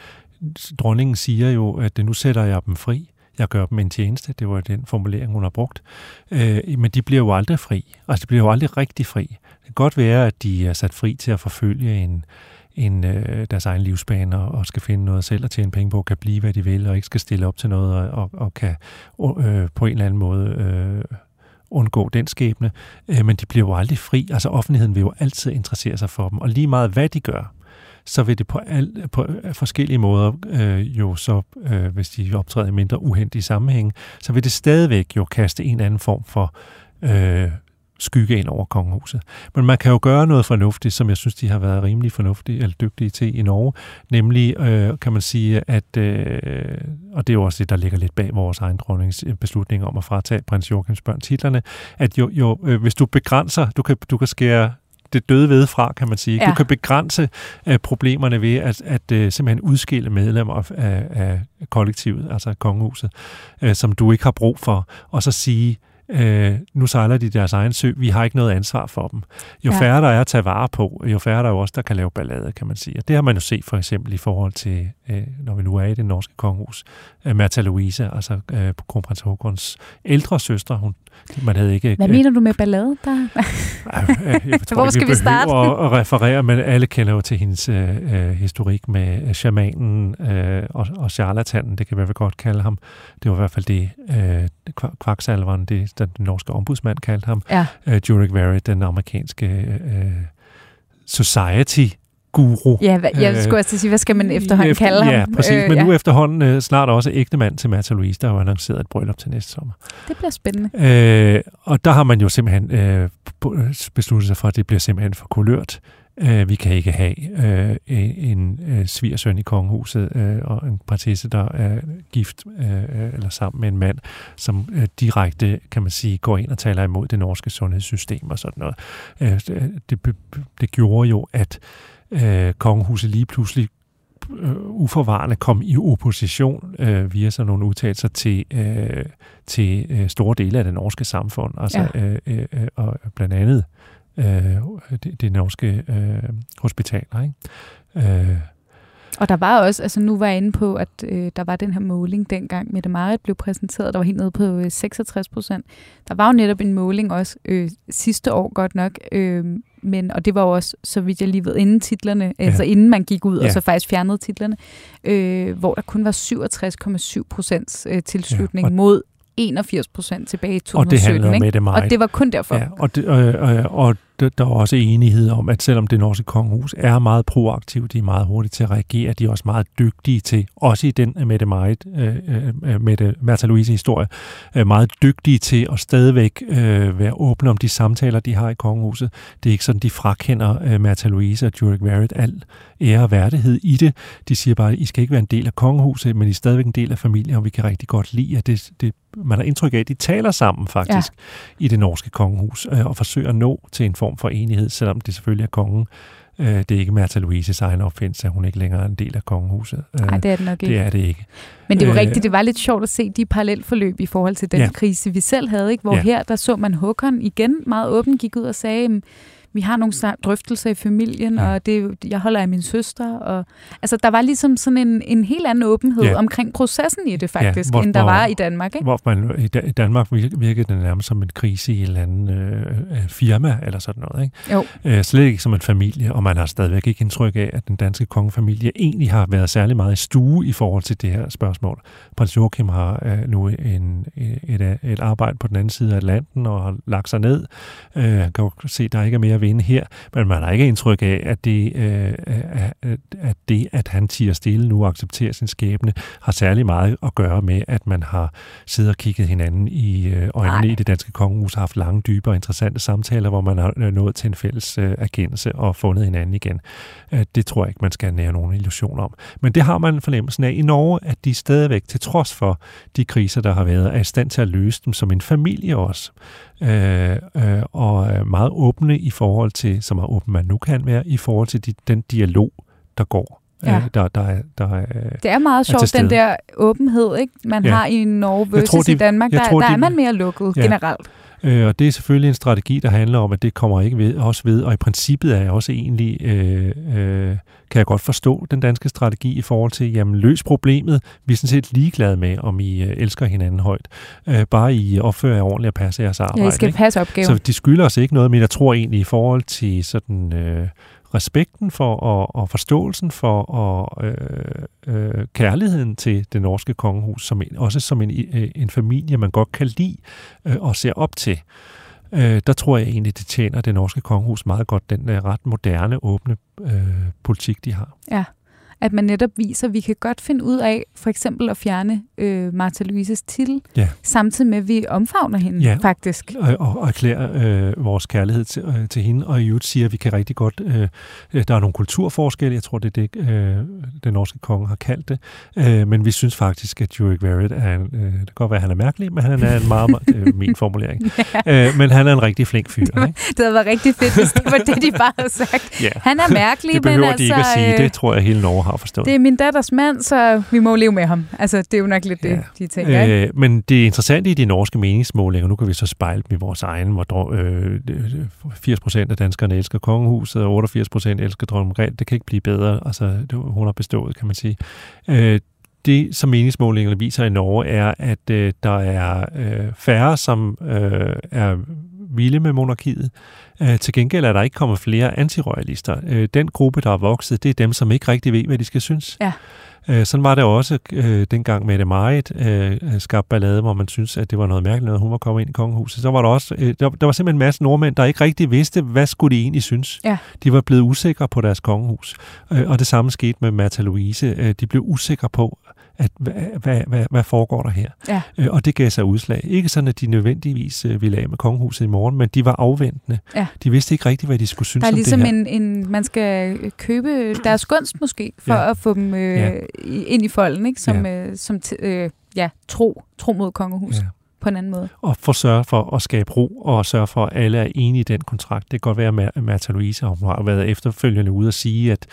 [0.79, 3.09] dronningen siger jo, at nu sætter jeg dem fri.
[3.39, 4.33] Jeg gør dem en tjeneste.
[4.39, 5.83] Det var den formulering, hun har brugt.
[6.31, 7.95] Øh, men de bliver jo aldrig fri.
[8.07, 9.23] Altså, de bliver jo aldrig rigtig fri.
[9.29, 12.25] Det kan godt være, at de er sat fri til at forfølge en,
[12.75, 16.01] en, øh, deres egen livsbane og, og skal finde noget selv at tjene penge på,
[16.01, 18.53] kan blive, hvad de vil, og ikke skal stille op til noget, og, og, og
[18.53, 18.75] kan
[19.39, 21.17] øh, på en eller anden måde øh,
[21.71, 22.71] undgå den skæbne,
[23.07, 24.27] øh, men de bliver jo aldrig fri.
[24.31, 27.53] Altså offentligheden vil jo altid interessere sig for dem, og lige meget hvad de gør,
[28.05, 32.31] så vil det på, al, på øh, forskellige måder øh, jo så, øh, hvis de
[32.35, 36.55] optræder i mindre uheldige sammenhæng, så vil det stadigvæk jo kaste en anden form for
[37.01, 37.49] øh,
[37.99, 39.21] skygge ind over kongehuset.
[39.55, 42.61] Men man kan jo gøre noget fornuftigt, som jeg synes, de har været rimelig fornuftige
[42.63, 43.73] eller dygtige til i Norge,
[44.11, 46.77] nemlig øh, kan man sige, at, øh,
[47.13, 49.97] og det er jo også det, der ligger lidt bag vores egen dronnings beslutning om
[49.97, 51.61] at fratage prins Joachims børn titlerne,
[51.97, 54.71] at jo, jo øh, hvis du begrænser, du kan, du kan skære
[55.13, 56.37] det døde ved fra, kan man sige.
[56.43, 56.49] Ja.
[56.49, 57.29] Du kan begrænse
[57.67, 63.11] uh, problemerne ved at, at uh, simpelthen udskille medlemmer af, af kollektivet, altså kongehuset,
[63.61, 65.77] uh, som du ikke har brug for, og så sige,
[66.09, 69.23] øh, nu sejler de deres egen sø, vi har ikke noget ansvar for dem.
[69.63, 69.79] Jo ja.
[69.79, 72.11] færre der er at tage vare på, jo færre der er også, der kan lave
[72.11, 72.97] ballade, kan man sige.
[72.99, 75.75] Og det har man jo set for eksempel i forhold til, øh, når vi nu
[75.75, 76.83] er i det norske kongehus,
[77.25, 80.95] øh, Märtha Louise, altså øh, kronprins Håkons ældre søster, hun
[81.41, 81.95] man havde ikke...
[81.95, 82.97] Hvad mener du med ballade?
[83.05, 83.11] Der?
[84.45, 85.51] jeg tror, Hvor skal vi, vi starte?
[85.51, 90.15] At, at referere, men alle kender jo til hendes øh, øh historik med øh, shamanen
[90.21, 92.77] øh, og, og charlatanen, det kan vi vel godt kalde ham.
[93.23, 94.47] Det var i hvert fald det, øh,
[94.99, 97.41] kvaksalveren, det den, den norske ombudsmand kaldte ham.
[97.49, 97.65] Ja.
[97.87, 100.11] Øh, Jurek Verrett, den amerikanske øh,
[101.05, 101.87] society
[102.35, 102.77] guru.
[102.81, 105.13] Ja, jeg skulle også sige, hvad skal man efterhånden efter, kalde ham?
[105.13, 105.51] Ja, præcis.
[105.51, 105.83] Øh, Men ja.
[105.83, 109.17] nu efterhånden øh, snart også ægte mand til Märtha Louise, der har annonceret et bryllup
[109.17, 109.73] til næste sommer.
[110.07, 110.69] Det bliver spændende.
[110.73, 113.09] Øh, og der har man jo simpelthen øh,
[113.93, 115.79] besluttet sig for, at det bliver simpelthen for kulørt.
[116.17, 117.77] Øh, vi kan ikke have øh,
[118.17, 121.79] en øh, svigersøn i kongehuset øh, og en prinsesse, der er
[122.11, 123.97] gift øh, eller sammen med en mand,
[124.35, 128.39] som øh, direkte, kan man sige, går ind og taler imod det norske sundhedssystem og
[128.39, 128.75] sådan noget.
[129.21, 129.39] Øh,
[129.89, 130.15] det,
[130.61, 131.59] det gjorde jo, at
[132.11, 133.69] øh, kongehuset lige pludselig
[134.39, 139.05] øh, uforvarende kom i opposition øh, via sådan nogle udtalelser til, øh,
[139.45, 141.53] til øh, store dele af det norske samfund.
[141.57, 142.01] Altså, ja.
[142.01, 143.63] øh, øh, og blandt andet
[144.17, 144.25] øh,
[145.03, 146.29] det, det norske øh,
[146.61, 147.21] hospitaler.
[147.21, 148.29] Ikke?
[148.31, 148.37] Øh,
[149.19, 151.73] og der var også, altså nu var jeg inde på, at øh, der var den
[151.73, 155.65] her måling dengang, Mette Marit blev præsenteret, der var helt nede på øh, 66 procent.
[156.07, 159.45] Der var jo netop en måling også øh, sidste år godt nok, øh,
[159.85, 162.45] men, og det var jo også, så vidt jeg lige ved, inden titlerne, ja.
[162.45, 163.45] altså inden man gik ud ja.
[163.45, 164.57] og så faktisk fjernede titlerne,
[165.03, 166.11] øh, hvor der kun var
[167.17, 169.01] 67,7 procents øh, tilslutning ja, mod
[169.37, 170.87] 81 procent tilbage i 2017.
[170.87, 171.83] Og det handlede om Mette Marit.
[171.83, 172.55] Og det var kun derfor.
[172.55, 176.23] Ja, og, det, øh, øh, og der er også enighed om, at selvom det norske
[176.23, 179.67] kongehus er meget proaktivt, de er meget hurtige til at reagere, de er også meget
[179.79, 182.15] dygtige til, også i den Mette Marit, øh,
[182.63, 184.07] øh, Mette Martha Louise historie,
[184.55, 188.53] øh, meget dygtige til at stadigvæk øh, være åbne om de samtaler, de har i
[188.53, 189.13] kongehuset.
[189.43, 192.43] Det er ikke sådan, de frakender øh, Martha Louise og Jurek Verrett al
[192.81, 193.93] ære og værdighed i det.
[194.29, 196.35] De siger bare, at I skal ikke være en del af kongehuset, men I er
[196.35, 199.37] stadigvæk en del af familien, og vi kan rigtig godt lide, at det, det man
[199.37, 201.07] har indtryk af, at de taler sammen faktisk
[201.59, 201.65] ja.
[201.65, 205.01] i det norske kongehus, øh, og forsøger at nå til en form for enighed, selvom
[205.01, 205.87] det selvfølgelig er kongen.
[206.39, 209.15] Øh, det er ikke Märtha Louises egen opfindelse, at hun ikke længere er en del
[209.15, 209.83] af kongehuset.
[209.93, 210.75] Nej, det er det nok ikke.
[210.75, 211.25] Det er det ikke.
[211.69, 214.05] Men det er jo øh, rigtigt, det var lidt sjovt at se de parallelforløb i
[214.05, 214.69] forhold til den ja.
[214.73, 215.81] krise, vi selv havde, ikke?
[215.81, 216.01] hvor ja.
[216.01, 219.01] her der så man Håkon igen meget åbent gik ud og sagde,
[219.55, 221.53] vi har nogle drøftelser i familien, ja.
[221.53, 223.17] og det, jeg holder af min søster.
[223.17, 223.45] Og,
[223.81, 226.15] altså, der var ligesom sådan en, en helt anden åbenhed ja.
[226.15, 228.75] omkring processen i det faktisk, ja, hvor, end der var i Danmark.
[228.75, 228.83] Ikke?
[228.83, 232.35] Hvor man, i Danmark virkede det nærmest som en krise i et eller andet
[232.91, 234.25] øh, firma, eller sådan noget.
[234.25, 234.53] Ikke?
[234.53, 234.65] Jo.
[234.85, 237.75] Øh, slet ikke som en familie, og man har stadigvæk ikke indtryk af, at den
[237.75, 241.81] danske kongefamilie egentlig har været særlig meget i stue i forhold til det her spørgsmål.
[242.17, 244.05] Prins Joachim har øh, nu en,
[244.43, 247.45] et, et arbejde på den anden side af Atlanten, og har lagt sig ned.
[247.95, 251.01] Øh, kan jo se, der ikke er mere vinde her, men man har ikke indtryk
[251.01, 252.13] af, at det, øh,
[253.21, 257.15] at, det at han tiger stille nu og accepterer sin skæbne, har særlig meget at
[257.15, 258.33] gøre med, at man har
[258.65, 260.71] siddet og kigget hinanden i øh, øjnene Nej.
[260.71, 263.93] i det danske kongehus, har haft lange, dybe og interessante samtaler, hvor man har øh,
[263.93, 266.61] nået til en fælles øh, erkendelse og fundet hinanden igen.
[267.11, 269.13] Øh, det tror jeg ikke, man skal nære nogen illusion om.
[269.41, 272.59] Men det har man fornemmelsen af i Norge, at de stadigvæk, til trods for
[272.95, 275.77] de kriser, der har været, er i stand til at løse dem som en familie
[275.77, 276.11] også
[276.61, 281.07] øh, øh, og meget åbne i forhold til, som er åben man nu kan være,
[281.07, 282.51] i forhold til de, den dialog,
[282.97, 283.41] der går.
[283.65, 283.75] Ja.
[283.75, 284.25] Øh, der, der,
[284.57, 284.85] der, der,
[285.23, 287.33] det er meget sjovt, den der åbenhed, ikke?
[287.45, 287.71] man ja.
[287.71, 289.31] har i Norge versus tror, de, i Danmark.
[289.31, 290.61] Der, tror, der de, er man mere lukket ja.
[290.61, 291.07] generelt.
[291.43, 294.15] Øh, og det er selvfølgelig en strategi, der handler om, at det kommer ikke ved,
[294.15, 297.37] også ved, og i princippet er jeg også egentlig, øh, øh,
[297.69, 301.37] kan jeg godt forstå den danske strategi i forhold til, jamen løs problemet, vi er
[301.37, 303.87] sådan set ligeglade med, om I øh, elsker hinanden højt.
[304.27, 306.41] Øh, bare I opfører jer ordentligt og passer jeres arbejde.
[306.41, 306.77] Ja, I skal ikke?
[306.77, 307.25] passe opgaven.
[307.25, 310.33] Så de skylder os ikke noget, men jeg tror egentlig i forhold til sådan...
[310.33, 310.67] Øh,
[311.13, 314.15] respekten for og, og forståelsen for og øh,
[314.87, 319.31] øh, kærligheden til det norske kongehus, som en, også som en, øh, en familie, man
[319.31, 319.97] godt kan lide
[320.45, 321.41] øh, og ser op til.
[322.11, 325.45] øh, der tror jeg egentlig, det tjener det norske kongehus meget godt, den øh, ret
[325.45, 326.71] moderne, åbne øh,
[327.23, 327.97] politik, de har.
[328.11, 328.23] Ja
[328.81, 332.01] at man netop viser, at vi kan godt finde ud af for eksempel at fjerne
[332.17, 333.87] øh, Martha Louises titel, ja.
[334.03, 335.77] samtidig med, at vi omfavner hende ja.
[335.81, 336.31] faktisk.
[336.39, 337.29] Og, og, og erklærer
[337.67, 340.35] øh, vores kærlighed til, øh, til hende, og i øvrigt siger, at vi kan rigtig
[340.35, 340.61] godt...
[340.65, 340.87] Øh,
[341.47, 343.57] der er nogle kulturforskelle, jeg tror, det er det, øh,
[344.03, 345.19] den norske konge har kaldt det,
[345.57, 348.57] øh, men vi synes faktisk, at Jurek Verret er en, øh, det kan godt være,
[348.57, 351.01] at han er mærkelig, men han er en meget, meget det er min formulering,
[351.45, 351.67] ja.
[351.67, 352.85] øh, men han er en rigtig flink fyr.
[352.85, 353.19] Det, var, ikke?
[353.29, 355.71] det havde været rigtig fedt, hvis det var det, de bare havde sagt.
[355.81, 355.89] Ja.
[355.95, 358.41] Han er mærkelig, det behøver men de altså, ikke at sige, det tror jeg hele
[358.41, 359.05] Norge har forstået.
[359.05, 361.25] Det er min datters mand, så vi må leve med ham.
[361.39, 362.29] Altså, det er jo nok lidt ja.
[362.29, 363.01] det, de tænker.
[363.01, 363.27] Ikke?
[363.27, 366.39] Øh, men det interessante i de norske meningsmålinger, nu kan vi så spejle dem i
[366.39, 367.79] vores egen, hvor øh,
[368.55, 371.95] 80 procent af danskerne elsker kongehuset, og 88 procent elsker dronning Margrethe.
[371.95, 372.79] Det kan ikke blive bedre.
[372.85, 374.57] Altså, hun har bestået, kan man sige.
[375.09, 375.39] Øh,
[375.85, 381.15] det, som meningsmålingerne viser i Norge, er, at øh, der er øh, færre, som øh,
[381.31, 381.57] er
[382.17, 383.11] vilde med monarkiet.
[383.61, 385.95] Øh, til gengæld er der ikke kommet flere antiroyalister.
[386.07, 388.63] Øh, den gruppe, der er vokset, det er dem, som ikke rigtig ved, hvad de
[388.63, 389.17] skal synes.
[389.21, 389.31] Ja.
[389.87, 394.17] Øh, sådan var det også øh, dengang Mette Marit øh, skabte ballade, hvor man synes,
[394.17, 396.01] at det var noget mærkeligt, at hun var kommet ind i kongehuset.
[396.01, 398.51] Så var der også, øh, der, der var simpelthen en masse nordmænd, der ikke rigtig
[398.51, 399.99] vidste, hvad skulle de egentlig synes.
[400.03, 400.17] Ja.
[400.43, 402.15] De var blevet usikre på deres kongehus.
[402.51, 404.35] Øh, og det samme skete med Märtha Louise.
[404.37, 405.59] Øh, de blev usikre på,
[405.97, 407.89] at hvad, hvad, hvad, hvad foregår der her?
[408.07, 408.21] Ja.
[408.37, 409.41] Øh, og det gav sig udslag.
[409.43, 412.55] Ikke sådan, at de nødvendigvis øh, ville af med kongehuset i morgen, men de var
[412.59, 413.19] afventende.
[413.35, 413.47] Ja.
[413.63, 415.27] De vidste ikke rigtigt, hvad de skulle synes om det ligesom her.
[415.27, 418.69] En, en, man skal købe deres gunst måske, for ja.
[418.69, 419.51] at få dem øh, ja.
[420.07, 420.81] ind i folden, ikke?
[420.81, 421.27] som, ja.
[421.27, 424.01] øh, som t- øh, ja, tro, tro mod kongehuset.
[424.01, 424.07] Ja
[424.45, 424.89] på en anden måde.
[425.01, 427.99] Og for at sørge for at skabe ro, og sørge for, at alle er enige
[427.99, 428.71] i den kontrakt.
[428.71, 432.05] Det kan godt være, at Martha Louise hun har været efterfølgende ude og sige, at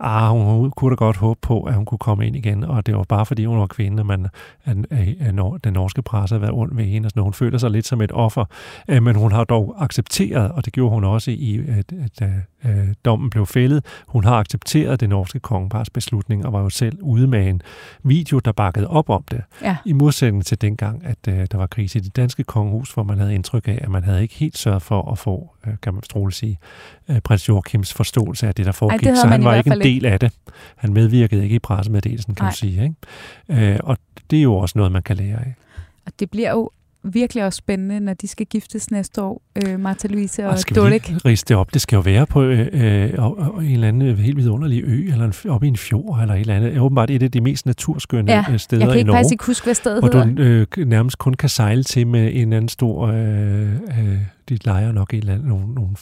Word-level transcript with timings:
ah, 0.00 0.30
hun 0.30 0.70
kunne 0.70 0.90
da 0.90 0.94
godt 0.94 1.16
håbe 1.16 1.40
på, 1.42 1.62
at 1.62 1.74
hun 1.74 1.84
kunne 1.84 1.98
komme 1.98 2.26
ind 2.26 2.36
igen, 2.36 2.64
og 2.64 2.86
det 2.86 2.96
var 2.96 3.02
bare 3.08 3.26
fordi, 3.26 3.44
hun 3.44 3.58
var 3.58 3.66
kvinde, 3.66 4.00
og 4.00 4.06
man, 4.06 4.26
at, 4.64 4.76
at, 4.90 5.08
at 5.20 5.64
den 5.64 5.72
norske 5.72 6.02
presse 6.02 6.34
har 6.34 6.40
været 6.40 6.52
ondt 6.52 6.76
ved 6.76 6.84
hende, 6.84 7.06
og 7.06 7.10
sådan, 7.10 7.22
hun 7.22 7.32
føler 7.32 7.58
sig 7.58 7.70
lidt 7.70 7.86
som 7.86 8.00
et 8.00 8.12
offer. 8.12 8.44
Øh, 8.88 9.02
men 9.02 9.16
hun 9.16 9.32
har 9.32 9.44
dog 9.44 9.76
accepteret, 9.78 10.50
og 10.50 10.64
det 10.64 10.72
gjorde 10.72 10.94
hun 10.94 11.04
også 11.04 11.30
i, 11.30 11.60
at, 11.68 11.92
at, 11.92 12.22
at 12.22 12.30
øh, 12.64 12.94
dommen 13.04 13.30
blev 13.30 13.46
fældet. 13.46 13.84
Hun 14.06 14.24
har 14.24 14.34
accepteret 14.34 15.00
det 15.00 15.08
norske 15.08 15.40
kongepars 15.40 15.90
beslutning, 15.90 16.46
og 16.46 16.52
var 16.52 16.60
jo 16.60 16.70
selv 16.70 16.98
ude 17.02 17.26
med 17.26 17.48
en 17.48 17.62
video, 18.02 18.38
der 18.38 18.52
bakkede 18.52 18.86
op 18.86 19.10
om 19.10 19.24
det. 19.30 19.42
Ja. 19.62 19.76
I 19.84 19.92
modsætning 19.92 20.46
til 20.46 20.60
dengang, 20.60 21.04
at 21.04 21.18
øh, 21.28 21.46
der 21.52 21.58
var 21.58 21.66
krise 21.80 21.98
i 21.98 22.02
det 22.02 22.16
danske 22.16 22.44
kongehus, 22.44 22.92
hvor 22.92 23.02
man 23.02 23.18
havde 23.18 23.34
indtryk 23.34 23.68
af, 23.68 23.78
at 23.82 23.88
man 23.88 24.04
havde 24.04 24.22
ikke 24.22 24.34
helt 24.34 24.58
sørget 24.58 24.82
for 24.82 25.12
at 25.12 25.18
få, 25.18 25.50
øh, 25.66 25.72
kan 25.82 25.94
man 25.94 26.02
stråle 26.02 26.32
sige, 26.32 26.58
øh, 27.08 27.20
prins 27.20 27.48
Joachims 27.48 27.92
forståelse 27.92 28.48
af 28.48 28.54
det, 28.54 28.66
der 28.66 28.72
foregik. 28.72 29.06
Ej, 29.06 29.10
det 29.10 29.20
så 29.20 29.26
han 29.26 29.44
var 29.44 29.54
ikke 29.54 29.72
en 29.72 29.80
del 29.80 30.06
af 30.06 30.20
det. 30.20 30.32
Han 30.76 30.92
medvirkede 30.92 31.42
ikke 31.42 31.56
i 31.56 31.58
pressemeddelelsen, 31.58 32.34
kan 32.34 32.42
Ej. 32.42 32.46
man 32.46 32.54
sige. 32.54 32.82
Ikke? 32.82 33.72
Øh, 33.72 33.78
og 33.82 33.98
det 34.30 34.38
er 34.38 34.42
jo 34.42 34.54
også 34.54 34.78
noget, 34.78 34.92
man 34.92 35.02
kan 35.02 35.16
lære 35.16 35.38
af. 35.38 35.54
Og 36.06 36.12
det 36.20 36.30
bliver 36.30 36.50
jo 36.50 36.70
virkelig 37.02 37.44
også 37.44 37.56
spændende, 37.56 38.00
når 38.00 38.14
de 38.14 38.28
skal 38.28 38.46
giftes 38.46 38.90
næste 38.90 39.22
år, 39.22 39.42
øh, 39.56 39.80
Martha 39.80 40.08
Louise 40.08 40.44
og, 40.44 40.50
og 40.50 40.58
skal 40.58 40.76
Dolik. 40.76 41.12
vi 41.24 41.34
det 41.34 41.56
op? 41.56 41.74
Det 41.74 41.80
skal 41.80 41.96
jo 41.96 42.00
være 42.00 42.26
på 42.26 42.42
øh, 42.42 42.58
øh, 42.72 43.10
en 43.58 43.72
eller 43.72 43.88
anden 43.88 44.16
helt 44.16 44.36
vidunderlig 44.36 44.82
ø, 44.84 45.12
eller 45.12 45.24
en, 45.24 45.50
oppe 45.50 45.66
i 45.66 45.68
en 45.68 45.76
fjord, 45.76 46.18
eller 46.20 46.34
et 46.34 46.40
eller 46.40 46.56
andet. 46.56 46.80
Åbenbart 46.80 47.10
et 47.10 47.22
af 47.22 47.30
de 47.30 47.40
mest 47.40 47.66
naturskønne 47.66 48.32
ja, 48.32 48.56
steder 48.56 48.82
i 48.82 48.84
Norge. 48.84 48.96
jeg 48.96 49.04
kan 49.04 49.14
faktisk 49.14 49.32
ikke 49.32 49.46
huske, 49.46 49.64
hvad 49.64 49.74
stedet 49.74 50.00
hvor 50.00 50.24
hedder. 50.24 50.64
du 50.64 50.80
øh, 50.80 50.86
nærmest 50.86 51.18
kun 51.18 51.34
kan 51.34 51.48
sejle 51.48 51.82
til 51.82 52.06
med 52.06 52.30
en 52.34 52.52
anden 52.52 52.68
stor... 52.68 53.06
Øh, 53.06 53.72
øh, 53.72 54.18
de 54.48 54.58
leger 54.64 54.92
nok 54.92 55.14
et 55.14 55.18
eller 55.18 55.32
andet, 55.32 55.48
nogle, 55.48 55.74
nogle 55.74 55.96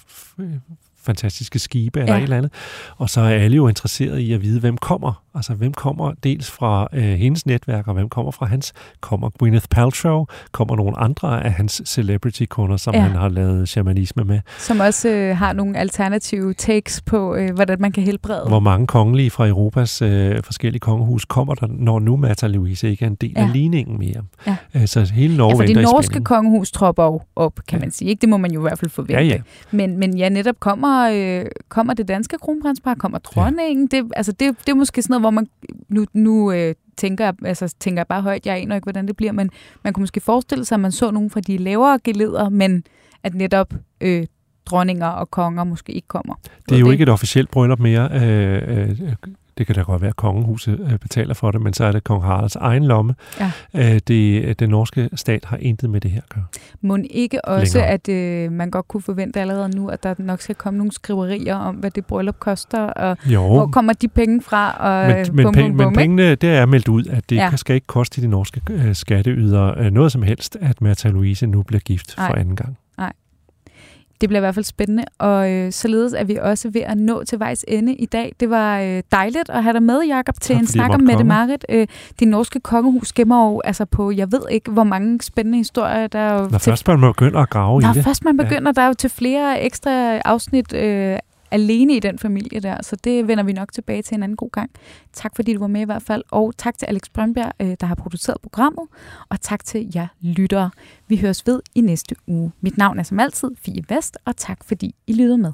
fantastiske 1.09 1.59
skibe 1.59 2.01
eller 2.01 2.13
ja. 2.13 2.19
et 2.19 2.23
eller 2.23 2.37
andet. 2.37 2.53
Og 2.97 3.11
så 3.11 3.21
er 3.21 3.29
alle 3.29 3.57
jo 3.57 3.69
interesseret 3.69 4.19
i 4.19 4.33
at 4.33 4.43
vide, 4.43 4.61
hvem 4.61 4.77
kommer. 4.77 5.23
Altså, 5.39 5.55
hvem 5.55 5.73
kommer 5.73 6.13
dels 6.25 6.51
fra 6.51 6.89
øh, 6.93 7.03
hendes 7.03 7.47
netværk, 7.47 7.89
og 7.89 7.95
hvem 7.95 8.09
kommer 8.09 8.33
fra 8.33 8.47
hans? 8.47 8.73
Kommer 9.01 9.31
Gwyneth 9.39 9.67
Paltrow? 9.71 10.27
Kommer 10.53 10.77
nogle 10.77 10.99
andre 10.99 11.45
af 11.45 11.53
hans 11.53 11.83
celebrity-kunder, 11.87 12.77
som 12.77 12.95
ja. 12.95 13.01
han 13.01 13.11
har 13.11 13.29
lavet 13.29 13.69
shamanisme 13.69 14.25
med? 14.25 14.41
Som 14.59 14.81
også 14.81 15.09
øh, 15.09 15.37
har 15.37 15.53
nogle 15.53 15.79
alternative 15.79 16.55
takes 16.55 17.01
på, 17.01 17.35
øh, 17.35 17.55
hvordan 17.55 17.81
man 17.81 17.93
kan 17.93 18.03
helbrede. 18.03 18.45
Hvor 18.49 18.61
mange 18.61 18.87
kongelige 18.87 19.31
fra 19.31 19.49
Europas 19.49 20.03
øh, 20.03 20.43
forskellige 20.43 20.81
kongehus 20.81 21.25
kommer 21.25 21.55
der, 21.55 21.67
når 21.71 21.99
nu 21.99 22.17
Märtha 22.17 22.47
Louise 22.47 22.91
ikke 22.91 23.05
er 23.05 23.09
en 23.09 23.15
del 23.15 23.33
ja. 23.37 23.43
af 23.43 23.53
ligningen 23.53 23.99
mere? 23.99 24.25
Ja. 24.47 24.57
Øh, 24.75 24.87
så 24.87 25.11
hele 25.15 25.37
Norge 25.37 25.51
ja, 25.51 25.59
for 25.59 25.75
det 25.75 25.83
norske 25.83 26.25
kongehus 26.25 26.73
tropper 26.73 27.19
op, 27.37 27.53
kan 27.69 27.79
ja. 27.79 27.85
man 27.85 27.91
sige. 27.91 28.09
Ikke? 28.09 28.21
Det 28.21 28.29
må 28.29 28.37
man 28.37 28.53
jo 28.53 28.61
i 28.61 28.63
hvert 28.63 28.79
fald 28.79 28.91
forvente. 28.91 29.15
Ja, 29.15 29.23
ja. 29.23 29.39
Men, 29.71 29.97
men 29.97 30.17
ja, 30.19 30.29
netop 30.29 30.61
kommer, 30.61 31.11
øh, 31.15 31.47
kommer 31.69 31.95
det 31.95 32.09
danske 32.09 32.37
kronprinspar, 32.43 32.95
kommer 32.95 33.19
dronningen. 33.19 33.89
Ja. 33.93 33.97
Det, 33.97 34.13
altså, 34.17 34.33
det, 34.33 34.57
det 34.67 34.73
er 34.73 34.75
måske 34.75 35.03
sådan 35.03 35.13
noget, 35.13 35.23
hvor 35.31 35.41
man 35.41 35.47
nu, 35.89 36.07
nu 36.13 36.53
øh, 36.53 36.75
tænker, 36.97 37.33
altså, 37.45 37.75
tænker 37.81 38.01
jeg 38.01 38.07
bare 38.07 38.23
højt, 38.23 38.47
jeg 38.47 38.57
aner 38.57 38.75
ikke, 38.75 38.85
hvordan 38.85 39.09
det 39.09 39.17
bliver, 39.17 39.33
men 39.33 39.51
man 39.85 39.93
kunne 39.93 40.03
måske 40.03 40.21
forestille 40.21 40.65
sig, 40.65 40.77
at 40.77 40.81
man 40.81 40.93
så 40.93 41.11
nogle 41.11 41.31
fra 41.31 41.41
de 41.41 41.57
lavere 41.57 41.99
geleder, 42.05 42.49
men 42.49 42.85
at 43.23 43.35
netop 43.35 43.75
øh, 44.01 44.27
dronninger 44.67 45.07
og 45.07 45.31
konger 45.31 45.65
måske 45.65 45.93
ikke 45.93 46.09
kommer. 46.09 46.35
Det 46.69 46.75
er 46.75 46.79
jo 46.79 46.87
det. 46.87 46.93
ikke 46.93 47.03
et 47.03 47.09
officielt 47.09 47.51
bryllup 47.51 47.79
mere. 47.79 48.11
Øh, 48.13 48.89
øh, 48.89 49.01
det 49.59 49.67
kan 49.67 49.75
da 49.75 49.83
godt 49.83 50.03
være, 50.03 50.09
at 50.09 50.17
kongehuset 50.17 50.89
øh, 50.93 50.99
betaler 50.99 51.35
for 51.35 51.51
det, 51.51 51.61
men 51.61 51.73
så 51.73 51.85
er 51.85 51.93
det 51.93 52.05
kong 52.05 52.23
Haralds 52.23 52.57
egen 52.57 52.85
lomme. 52.85 53.15
Ja. 53.41 53.53
Øh, 53.75 54.01
det, 54.09 54.61
den 54.61 54.71
norske 54.71 55.09
stat 55.15 55.45
har 55.45 55.57
intet 55.57 55.91
med 55.91 56.01
det 56.01 56.11
her 56.11 56.21
at 56.21 56.29
gøre. 56.29 56.45
Må 56.81 56.99
ikke 57.11 57.45
også, 57.45 57.79
længere. 57.79 57.93
at 57.93 58.09
øh, 58.09 58.53
man 58.53 58.71
godt 58.71 58.89
kunne 58.89 59.03
forvente 59.03 59.41
allerede 59.41 59.77
nu, 59.77 59.89
at 59.89 60.03
der 60.03 60.15
nok 60.19 60.41
skal 60.41 60.55
komme 60.55 60.79
nogle 60.79 60.93
skriverier 60.93 61.57
om, 61.57 61.75
hvad 61.75 61.91
det 61.91 62.07
bryllup 62.07 62.39
koster, 62.39 62.81
og 62.81 63.17
jo. 63.27 63.47
hvor 63.47 63.67
kommer 63.67 63.93
de 63.93 64.09
penge 64.09 64.43
fra? 64.43 64.73
Og, 64.73 65.09
men, 65.09 65.37
men, 65.37 65.45
bum, 65.45 65.55
penge, 65.55 65.77
bum, 65.77 65.87
men 65.87 65.95
pengene, 65.95 66.35
det 66.35 66.51
er 66.51 66.67
meldt 66.67 66.89
ud, 66.89 67.05
at 67.07 67.31
det 67.31 67.37
ja. 67.37 67.57
skal 67.57 67.75
ikke 67.75 67.87
koste 67.87 68.23
de 68.23 68.27
norske 68.27 68.61
øh, 68.71 68.95
skatteyder 68.95 69.79
øh, 69.79 69.91
noget 69.91 70.13
som 70.13 70.23
helst, 70.23 70.57
at 70.61 70.81
Märtha 70.81 71.09
Louise 71.09 71.47
nu 71.47 71.63
bliver 71.63 71.81
gift 71.81 72.15
Ej. 72.19 72.27
for 72.29 72.35
anden 72.35 72.57
gang. 72.57 72.79
Det 74.21 74.29
bliver 74.29 74.41
i 74.41 74.41
hvert 74.41 74.55
fald 74.55 74.65
spændende, 74.65 75.05
og 75.19 75.53
øh, 75.53 75.73
således 75.73 76.13
er 76.13 76.25
vi 76.25 76.37
også 76.43 76.71
ved 76.71 76.81
at 76.81 76.99
nå 76.99 77.25
til 77.25 77.39
vejs 77.39 77.65
ende 77.69 77.95
i 77.95 78.07
dag. 78.07 78.35
Det 78.41 78.51
var 78.51 78.81
øh, 78.81 79.03
dejligt 79.13 79.51
at 79.51 79.63
have 79.63 79.73
dig 79.73 79.83
med, 79.83 80.01
Jakob, 80.03 80.41
til 80.41 80.55
tak, 80.55 80.61
en 80.61 80.67
snak 80.67 80.91
om 80.91 81.01
Mette 81.01 81.25
Marit. 81.25 81.65
Øh, 81.69 81.87
din 82.21 82.29
norske 82.29 82.61
kongehus 82.61 83.13
gemmer 83.13 83.51
jo 83.51 83.61
altså 83.65 83.85
på, 83.85 84.11
jeg 84.11 84.33
ved 84.33 84.41
ikke, 84.51 84.71
hvor 84.71 84.85
mange 84.85 85.23
spændende 85.23 85.59
historier, 85.59 86.07
der 86.07 86.19
er 86.19 86.33
jo 86.33 86.39
Når 86.39 86.59
til, 86.59 86.61
først 86.61 86.89
man 86.89 87.01
begynder 87.01 87.41
at 87.41 87.51
grave 87.51 87.81
når 87.81 87.91
i 87.91 87.95
det. 87.95 88.05
først 88.05 88.25
man 88.25 88.37
begynder, 88.37 88.69
ja. 88.69 88.73
der 88.73 88.83
er 88.83 88.87
jo 88.87 88.95
til 88.95 89.11
flere 89.11 89.63
ekstra 89.63 89.91
afsnit 90.19 90.73
øh, 90.75 91.19
alene 91.51 91.97
i 91.97 92.01
den 92.01 92.19
familie 92.19 92.61
der, 92.61 92.83
så 92.83 92.97
det 92.97 93.29
vender 93.29 93.45
vi 93.45 93.53
nok 93.53 93.73
tilbage 93.73 94.03
til 94.03 94.15
en 94.15 94.23
anden 94.23 94.37
god 94.37 94.51
gang. 94.51 94.71
Tak 95.13 95.37
fordi 95.37 95.55
du 95.55 95.59
var 95.59 95.67
med 95.67 95.81
i 95.81 95.85
hvert 95.85 96.03
fald, 96.03 96.23
og 96.31 96.53
tak 96.59 96.79
til 96.79 96.87
Alex 96.87 97.03
Brønberg, 97.15 97.53
øh, 97.61 97.77
der 97.81 97.87
har 97.87 97.95
produceret 97.95 98.41
programmet, 98.43 98.89
og 99.29 99.41
tak 99.41 99.65
til 99.65 99.93
jer 99.95 100.07
lyttere. 100.21 100.71
Vi 101.09 101.17
høres 101.17 101.47
ved 101.47 101.61
i 101.75 101.81
næste 101.81 102.15
uge. 102.27 102.53
Mit 102.61 102.79
navn 102.79 102.99
er 102.99 103.03
som 103.03 103.21
altid 103.21 103.51
Fie 103.63 103.83
Vest, 103.89 104.19
og 104.25 104.37
tak 104.37 104.65
fordi 104.65 104.95
I 105.07 105.13
lyttede 105.13 105.39
med. 105.39 105.53